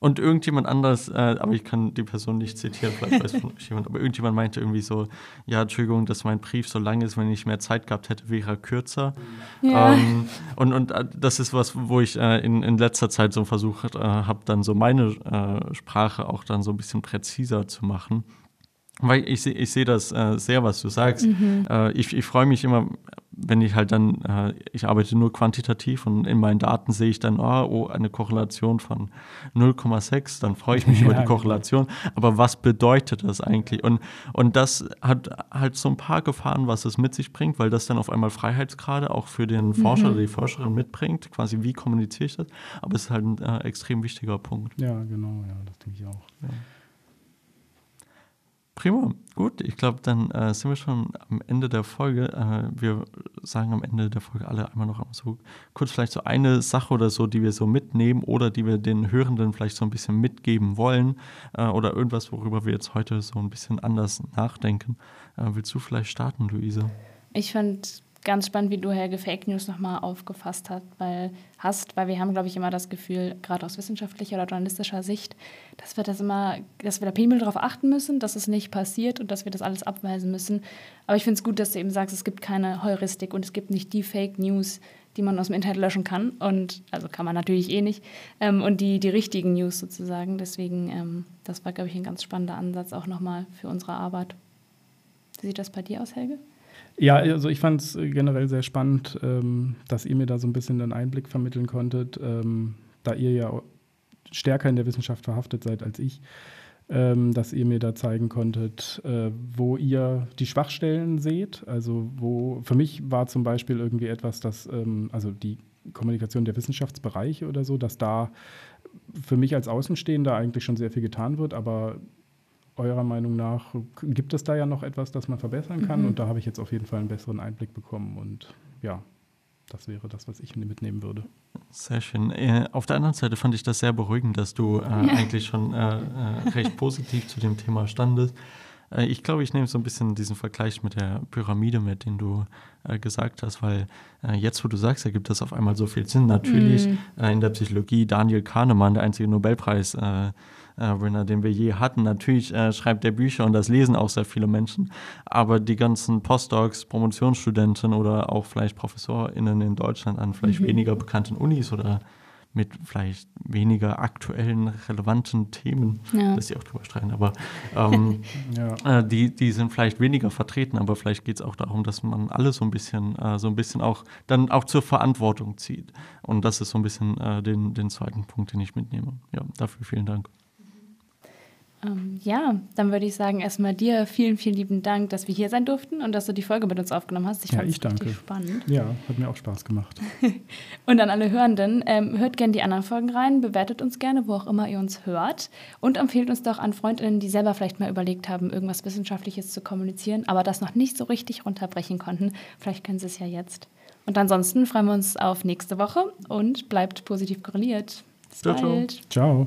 Und 0.00 0.20
irgendjemand 0.20 0.68
anders, 0.68 1.08
äh, 1.08 1.14
aber 1.14 1.52
ich 1.52 1.64
kann 1.64 1.92
die 1.92 2.04
Person 2.04 2.38
nicht 2.38 2.56
zitieren, 2.56 2.94
vielleicht 2.96 3.24
weiß 3.24 3.32
von 3.40 3.52
euch 3.56 3.68
jemand, 3.68 3.88
aber 3.88 3.98
irgendjemand 3.98 4.36
meinte 4.36 4.60
irgendwie 4.60 4.80
so, 4.80 5.08
ja, 5.46 5.62
Entschuldigung, 5.62 6.06
dass 6.06 6.22
mein 6.22 6.38
Brief 6.38 6.68
so 6.68 6.78
lang 6.78 7.00
ist, 7.00 7.16
wenn 7.16 7.30
ich 7.30 7.46
mehr 7.46 7.58
Zeit 7.58 7.88
gehabt 7.88 8.08
hätte, 8.08 8.28
wäre 8.28 8.52
er 8.52 8.56
kürzer. 8.56 9.14
Ja. 9.60 9.94
Ähm, 9.94 10.28
und, 10.54 10.72
und 10.72 10.92
äh, 10.92 11.04
das 11.16 11.40
ist 11.40 11.52
was, 11.52 11.72
wo 11.74 12.00
ich 12.00 12.16
äh, 12.16 12.38
in, 12.38 12.62
in 12.62 12.78
letzter 12.78 13.10
Zeit 13.10 13.32
so 13.32 13.44
versucht 13.44 13.96
äh, 13.96 13.98
habe, 13.98 14.40
dann 14.44 14.62
so 14.62 14.74
meine 14.74 15.16
äh, 15.24 15.74
Sprache 15.74 16.28
auch 16.28 16.44
dann 16.44 16.62
so 16.62 16.70
ein 16.70 16.76
bisschen 16.76 17.02
präziser 17.02 17.66
zu 17.66 17.84
machen. 17.84 18.22
Weil 19.00 19.28
ich, 19.28 19.46
ich 19.46 19.70
sehe 19.70 19.84
das 19.84 20.12
äh, 20.12 20.38
sehr, 20.38 20.64
was 20.64 20.82
du 20.82 20.88
sagst. 20.88 21.26
Mhm. 21.26 21.66
Äh, 21.70 21.92
ich 21.92 22.16
ich 22.16 22.24
freue 22.24 22.46
mich 22.46 22.64
immer, 22.64 22.88
wenn 23.40 23.60
ich 23.60 23.74
halt 23.74 23.92
dann, 23.92 24.20
äh, 24.22 24.54
ich 24.72 24.88
arbeite 24.88 25.16
nur 25.16 25.32
quantitativ 25.32 26.06
und 26.06 26.26
in 26.26 26.38
meinen 26.38 26.58
Daten 26.58 26.92
sehe 26.92 27.08
ich 27.08 27.20
dann, 27.20 27.38
oh, 27.38 27.66
oh 27.70 27.86
eine 27.86 28.10
Korrelation 28.10 28.80
von 28.80 29.10
0,6, 29.54 30.40
dann 30.40 30.56
freue 30.56 30.78
ich 30.78 30.86
mich 30.86 30.98
ja, 31.00 31.04
über 31.04 31.14
die 31.14 31.20
genau. 31.20 31.36
Korrelation. 31.36 31.86
Aber 32.16 32.36
was 32.36 32.56
bedeutet 32.56 33.22
das 33.22 33.40
eigentlich? 33.40 33.84
Und, 33.84 34.00
und 34.32 34.56
das 34.56 34.88
hat 35.00 35.30
halt 35.52 35.76
so 35.76 35.88
ein 35.88 35.96
paar 35.96 36.22
Gefahren, 36.22 36.66
was 36.66 36.84
es 36.84 36.98
mit 36.98 37.14
sich 37.14 37.32
bringt, 37.32 37.58
weil 37.58 37.70
das 37.70 37.86
dann 37.86 37.98
auf 37.98 38.10
einmal 38.10 38.30
Freiheitsgrade 38.30 39.10
auch 39.10 39.28
für 39.28 39.46
den 39.46 39.74
Forscher 39.74 40.06
mhm. 40.06 40.12
oder 40.12 40.20
die 40.22 40.26
Forscherin 40.26 40.74
mitbringt, 40.74 41.30
quasi 41.30 41.58
wie 41.62 41.72
kommuniziere 41.72 42.24
ich 42.24 42.36
das. 42.36 42.48
Aber 42.82 42.96
es 42.96 43.04
ist 43.04 43.10
halt 43.10 43.24
ein 43.24 43.38
äh, 43.38 43.58
extrem 43.58 44.02
wichtiger 44.02 44.38
Punkt. 44.38 44.80
Ja, 44.80 45.04
genau, 45.04 45.44
ja, 45.46 45.56
das 45.64 45.78
denke 45.78 46.00
ich 46.00 46.06
auch. 46.06 46.26
Ja. 46.42 46.48
Prima, 48.78 49.12
gut. 49.34 49.60
Ich 49.60 49.76
glaube, 49.76 49.98
dann 50.02 50.30
äh, 50.30 50.54
sind 50.54 50.70
wir 50.70 50.76
schon 50.76 51.10
am 51.28 51.42
Ende 51.48 51.68
der 51.68 51.82
Folge. 51.82 52.28
Äh, 52.28 52.80
wir 52.80 53.06
sagen 53.42 53.72
am 53.72 53.82
Ende 53.82 54.08
der 54.08 54.20
Folge 54.20 54.46
alle 54.46 54.70
einmal 54.70 54.86
noch 54.86 55.04
so 55.10 55.36
kurz 55.74 55.90
vielleicht 55.90 56.12
so 56.12 56.22
eine 56.22 56.62
Sache 56.62 56.94
oder 56.94 57.10
so, 57.10 57.26
die 57.26 57.42
wir 57.42 57.50
so 57.50 57.66
mitnehmen 57.66 58.22
oder 58.22 58.50
die 58.50 58.64
wir 58.64 58.78
den 58.78 59.10
Hörenden 59.10 59.52
vielleicht 59.52 59.74
so 59.74 59.84
ein 59.84 59.90
bisschen 59.90 60.20
mitgeben 60.20 60.76
wollen 60.76 61.18
äh, 61.54 61.66
oder 61.66 61.92
irgendwas, 61.92 62.30
worüber 62.30 62.64
wir 62.64 62.72
jetzt 62.72 62.94
heute 62.94 63.20
so 63.20 63.40
ein 63.40 63.50
bisschen 63.50 63.80
anders 63.80 64.22
nachdenken. 64.36 64.96
Äh, 65.36 65.46
willst 65.54 65.74
du 65.74 65.80
vielleicht 65.80 66.10
starten, 66.10 66.46
Luise? 66.46 66.88
Ich 67.32 67.50
fand 67.54 68.04
ganz 68.24 68.46
spannend, 68.46 68.70
wie 68.70 68.78
du 68.78 68.90
Helge 68.90 69.16
Fake 69.16 69.46
News 69.48 69.68
nochmal 69.68 70.00
aufgefasst 70.00 70.70
hast, 70.70 70.84
weil, 70.98 71.30
hast, 71.58 71.96
weil 71.96 72.08
wir 72.08 72.18
haben, 72.18 72.32
glaube 72.32 72.48
ich, 72.48 72.56
immer 72.56 72.70
das 72.70 72.88
Gefühl, 72.88 73.36
gerade 73.42 73.64
aus 73.64 73.78
wissenschaftlicher 73.78 74.36
oder 74.36 74.46
journalistischer 74.46 75.02
Sicht, 75.02 75.36
dass 75.76 75.96
wir 75.96 76.04
das 76.04 76.20
immer, 76.20 76.58
dass 76.78 77.00
wir 77.00 77.06
da 77.06 77.12
penibel 77.12 77.38
darauf 77.38 77.56
achten 77.56 77.88
müssen, 77.88 78.18
dass 78.20 78.36
es 78.36 78.48
nicht 78.48 78.70
passiert 78.70 79.20
und 79.20 79.30
dass 79.30 79.44
wir 79.44 79.52
das 79.52 79.62
alles 79.62 79.82
abweisen 79.82 80.30
müssen. 80.30 80.62
Aber 81.06 81.16
ich 81.16 81.24
finde 81.24 81.38
es 81.38 81.44
gut, 81.44 81.58
dass 81.58 81.72
du 81.72 81.78
eben 81.78 81.90
sagst, 81.90 82.14
es 82.14 82.24
gibt 82.24 82.40
keine 82.40 82.82
Heuristik 82.82 83.34
und 83.34 83.44
es 83.44 83.52
gibt 83.52 83.70
nicht 83.70 83.92
die 83.92 84.02
Fake 84.02 84.38
News, 84.38 84.80
die 85.16 85.22
man 85.22 85.38
aus 85.38 85.46
dem 85.46 85.54
Internet 85.54 85.78
löschen 85.78 86.04
kann. 86.04 86.30
Und 86.30 86.82
also 86.90 87.08
kann 87.08 87.24
man 87.24 87.34
natürlich 87.34 87.70
eh 87.70 87.82
nicht. 87.82 88.04
Ähm, 88.40 88.62
und 88.62 88.80
die, 88.80 89.00
die 89.00 89.08
richtigen 89.08 89.54
News 89.54 89.78
sozusagen. 89.78 90.38
Deswegen, 90.38 90.90
ähm, 90.90 91.24
das 91.44 91.64
war, 91.64 91.72
glaube 91.72 91.88
ich, 91.88 91.96
ein 91.96 92.04
ganz 92.04 92.22
spannender 92.22 92.56
Ansatz 92.56 92.92
auch 92.92 93.06
nochmal 93.06 93.46
für 93.60 93.68
unsere 93.68 93.92
Arbeit. 93.92 94.34
Wie 95.40 95.46
sieht 95.46 95.58
das 95.58 95.70
bei 95.70 95.82
dir 95.82 96.02
aus, 96.02 96.14
Helge? 96.14 96.38
Ja, 96.98 97.16
also 97.16 97.48
ich 97.48 97.60
fand 97.60 97.80
es 97.80 97.94
generell 97.94 98.48
sehr 98.48 98.62
spannend, 98.62 99.18
ähm, 99.22 99.76
dass 99.86 100.04
ihr 100.04 100.16
mir 100.16 100.26
da 100.26 100.38
so 100.38 100.48
ein 100.48 100.52
bisschen 100.52 100.80
einen 100.80 100.92
Einblick 100.92 101.28
vermitteln 101.28 101.66
konntet, 101.66 102.18
ähm, 102.20 102.74
da 103.04 103.14
ihr 103.14 103.32
ja 103.32 103.62
stärker 104.32 104.68
in 104.68 104.76
der 104.76 104.84
Wissenschaft 104.84 105.24
verhaftet 105.24 105.62
seid 105.62 105.82
als 105.84 106.00
ich, 106.00 106.20
ähm, 106.88 107.32
dass 107.32 107.52
ihr 107.52 107.64
mir 107.66 107.78
da 107.78 107.94
zeigen 107.94 108.28
konntet, 108.28 109.00
äh, 109.04 109.30
wo 109.56 109.76
ihr 109.76 110.26
die 110.40 110.46
Schwachstellen 110.46 111.18
seht. 111.18 111.66
Also 111.68 112.10
wo 112.16 112.60
für 112.64 112.74
mich 112.74 113.00
war 113.08 113.26
zum 113.26 113.44
Beispiel 113.44 113.78
irgendwie 113.78 114.08
etwas, 114.08 114.40
dass 114.40 114.66
ähm, 114.66 115.08
also 115.12 115.30
die 115.30 115.58
Kommunikation 115.92 116.44
der 116.44 116.56
Wissenschaftsbereiche 116.56 117.46
oder 117.46 117.64
so, 117.64 117.78
dass 117.78 117.96
da 117.96 118.32
für 119.22 119.36
mich 119.36 119.54
als 119.54 119.68
Außenstehender 119.68 120.34
eigentlich 120.34 120.64
schon 120.64 120.76
sehr 120.76 120.90
viel 120.90 121.02
getan 121.02 121.38
wird, 121.38 121.54
aber 121.54 122.00
eurer 122.78 123.04
Meinung 123.04 123.36
nach 123.36 123.74
gibt 124.02 124.34
es 124.34 124.44
da 124.44 124.56
ja 124.56 124.66
noch 124.66 124.82
etwas, 124.82 125.12
das 125.12 125.28
man 125.28 125.38
verbessern 125.38 125.86
kann? 125.86 126.02
Mhm. 126.02 126.08
Und 126.08 126.18
da 126.18 126.26
habe 126.26 126.38
ich 126.38 126.46
jetzt 126.46 126.58
auf 126.58 126.72
jeden 126.72 126.86
Fall 126.86 127.00
einen 127.00 127.08
besseren 127.08 127.40
Einblick 127.40 127.74
bekommen. 127.74 128.18
Und 128.18 128.54
ja, 128.82 129.02
das 129.68 129.88
wäre 129.88 130.08
das, 130.08 130.26
was 130.28 130.40
ich 130.40 130.56
mitnehmen 130.56 131.02
würde. 131.02 131.24
Sehr 131.70 132.00
schön. 132.00 132.30
Äh, 132.30 132.68
auf 132.72 132.86
der 132.86 132.96
anderen 132.96 133.14
Seite 133.14 133.36
fand 133.36 133.54
ich 133.54 133.62
das 133.62 133.80
sehr 133.80 133.92
beruhigend, 133.92 134.36
dass 134.38 134.54
du 134.54 134.78
äh, 134.78 134.84
eigentlich 134.84 135.46
schon 135.46 135.74
äh, 135.74 135.98
äh, 135.98 136.48
recht 136.54 136.76
positiv 136.76 137.28
zu 137.28 137.40
dem 137.40 137.56
Thema 137.56 137.86
standest. 137.86 138.34
Äh, 138.90 139.06
ich 139.06 139.22
glaube, 139.22 139.42
ich 139.42 139.52
nehme 139.52 139.66
so 139.66 139.78
ein 139.78 139.82
bisschen 139.82 140.14
diesen 140.14 140.36
Vergleich 140.36 140.82
mit 140.82 140.98
der 140.98 141.20
Pyramide 141.30 141.80
mit, 141.80 142.06
den 142.06 142.16
du 142.16 142.46
äh, 142.84 142.98
gesagt 142.98 143.42
hast, 143.42 143.62
weil 143.62 143.86
jetzt, 144.34 144.64
wo 144.64 144.68
du 144.68 144.76
sagst, 144.76 145.04
ergibt 145.04 145.30
das 145.30 145.42
auf 145.42 145.52
einmal 145.52 145.76
so 145.76 145.86
viel 145.86 146.04
Sinn. 146.08 146.26
Natürlich 146.26 146.88
mm. 146.88 147.24
in 147.24 147.40
der 147.40 147.50
Psychologie 147.50 148.04
Daniel 148.04 148.42
Kahnemann, 148.42 148.94
der 148.94 149.04
einzige 149.04 149.28
Nobelpreis 149.28 149.94
äh, 149.94 150.32
Winner, 150.78 151.24
den 151.24 151.42
wir 151.42 151.50
je 151.50 151.74
hatten. 151.74 152.02
Natürlich 152.02 152.54
äh, 152.54 152.72
schreibt 152.72 153.04
er 153.04 153.12
Bücher 153.12 153.44
und 153.44 153.52
das 153.52 153.68
lesen 153.68 153.96
auch 153.96 154.08
sehr 154.08 154.24
viele 154.24 154.46
Menschen. 154.46 154.92
Aber 155.24 155.60
die 155.60 155.76
ganzen 155.76 156.22
Postdocs, 156.22 156.86
Promotionsstudenten 156.86 157.92
oder 157.92 158.32
auch 158.32 158.46
vielleicht 158.46 158.76
ProfessorInnen 158.76 159.60
in 159.60 159.76
Deutschland 159.76 160.18
an 160.18 160.34
vielleicht 160.34 160.60
mhm. 160.60 160.66
weniger 160.66 160.96
bekannten 160.96 161.36
Unis 161.36 161.72
oder 161.72 162.00
mit 162.54 162.70
vielleicht 162.84 163.28
weniger 163.44 163.98
aktuellen, 163.98 164.68
relevanten 164.88 165.50
Themen, 165.50 166.00
ja. 166.12 166.34
dass 166.34 166.48
sie 166.48 166.56
auch 166.56 166.64
drüber 166.64 166.84
streiten. 166.84 167.12
Aber 167.12 167.32
ähm, 167.76 168.22
ja. 168.56 168.98
äh, 168.98 169.06
die, 169.06 169.34
die 169.34 169.52
sind 169.52 169.72
vielleicht 169.72 170.00
weniger 170.00 170.30
vertreten, 170.30 170.78
aber 170.78 170.96
vielleicht 170.96 171.24
geht 171.24 171.36
es 171.36 171.42
auch 171.42 171.56
darum, 171.56 171.84
dass 171.84 172.02
man 172.02 172.30
alle 172.30 172.52
so 172.52 172.64
ein 172.64 172.70
bisschen, 172.70 173.16
äh, 173.16 173.38
so 173.38 173.48
ein 173.48 173.54
bisschen 173.54 173.80
auch 173.80 174.04
dann 174.26 174.50
auch 174.50 174.64
zur 174.64 174.82
Verantwortung 174.82 175.58
zieht. 175.58 175.92
Und 176.22 176.44
das 176.44 176.60
ist 176.60 176.70
so 176.70 176.78
ein 176.78 176.82
bisschen 176.82 177.18
äh, 177.18 177.42
den, 177.42 177.74
den 177.74 177.90
zweiten 177.90 178.24
Punkt, 178.24 178.52
den 178.52 178.60
ich 178.60 178.74
mitnehme. 178.74 179.18
Ja, 179.32 179.42
dafür 179.56 179.84
vielen 179.84 180.06
Dank. 180.06 180.28
Ähm, 181.84 182.18
ja, 182.24 182.56
dann 182.74 182.90
würde 182.90 183.06
ich 183.06 183.14
sagen, 183.14 183.40
erstmal 183.40 183.72
dir 183.72 184.06
vielen, 184.06 184.36
vielen 184.36 184.56
lieben 184.56 184.82
Dank, 184.82 185.10
dass 185.10 185.28
wir 185.28 185.34
hier 185.34 185.48
sein 185.48 185.64
durften 185.64 186.02
und 186.02 186.12
dass 186.12 186.26
du 186.26 186.32
die 186.32 186.42
Folge 186.42 186.66
mit 186.66 186.78
uns 186.78 186.90
aufgenommen 186.90 187.26
hast. 187.26 187.44
Ich 187.44 187.52
ja, 187.52 187.58
fand 187.58 187.68
es 187.70 187.84
richtig 187.84 188.14
spannend. 188.16 188.64
Ja, 188.66 188.84
hat 189.08 189.18
mir 189.18 189.28
auch 189.28 189.36
Spaß 189.36 189.64
gemacht. 189.64 190.00
und 190.86 191.00
an 191.00 191.08
alle 191.08 191.30
Hörenden, 191.30 191.84
ähm, 191.86 192.18
hört 192.18 192.36
gerne 192.36 192.52
die 192.52 192.62
anderen 192.62 192.82
Folgen 192.82 193.10
rein, 193.10 193.40
bewertet 193.40 193.80
uns 193.80 194.00
gerne, 194.00 194.26
wo 194.26 194.34
auch 194.34 194.48
immer 194.48 194.68
ihr 194.68 194.80
uns 194.80 195.06
hört 195.06 195.50
und 195.80 195.98
empfehlt 195.98 196.30
uns 196.30 196.42
doch 196.42 196.58
an 196.58 196.72
Freundinnen, 196.72 197.20
die 197.20 197.28
selber 197.28 197.54
vielleicht 197.54 197.78
mal 197.78 197.90
überlegt 197.90 198.28
haben, 198.28 198.50
irgendwas 198.50 198.84
Wissenschaftliches 198.84 199.52
zu 199.52 199.60
kommunizieren, 199.60 200.24
aber 200.26 200.42
das 200.42 200.60
noch 200.60 200.74
nicht 200.74 200.96
so 200.96 201.04
richtig 201.04 201.46
runterbrechen 201.46 201.98
konnten. 201.98 202.32
Vielleicht 202.58 202.82
können 202.82 202.98
sie 202.98 203.06
es 203.06 203.20
ja 203.20 203.26
jetzt. 203.26 203.68
Und 204.04 204.18
ansonsten 204.18 204.66
freuen 204.66 204.86
wir 204.86 204.94
uns 204.94 205.16
auf 205.16 205.44
nächste 205.44 205.78
Woche 205.78 206.12
und 206.28 206.68
bleibt 206.68 207.04
positiv 207.04 207.42
korreliert. 207.42 208.02
Bis 208.30 208.40
ciao, 208.40 208.54
bald. 208.54 208.90
ciao. 209.10 209.46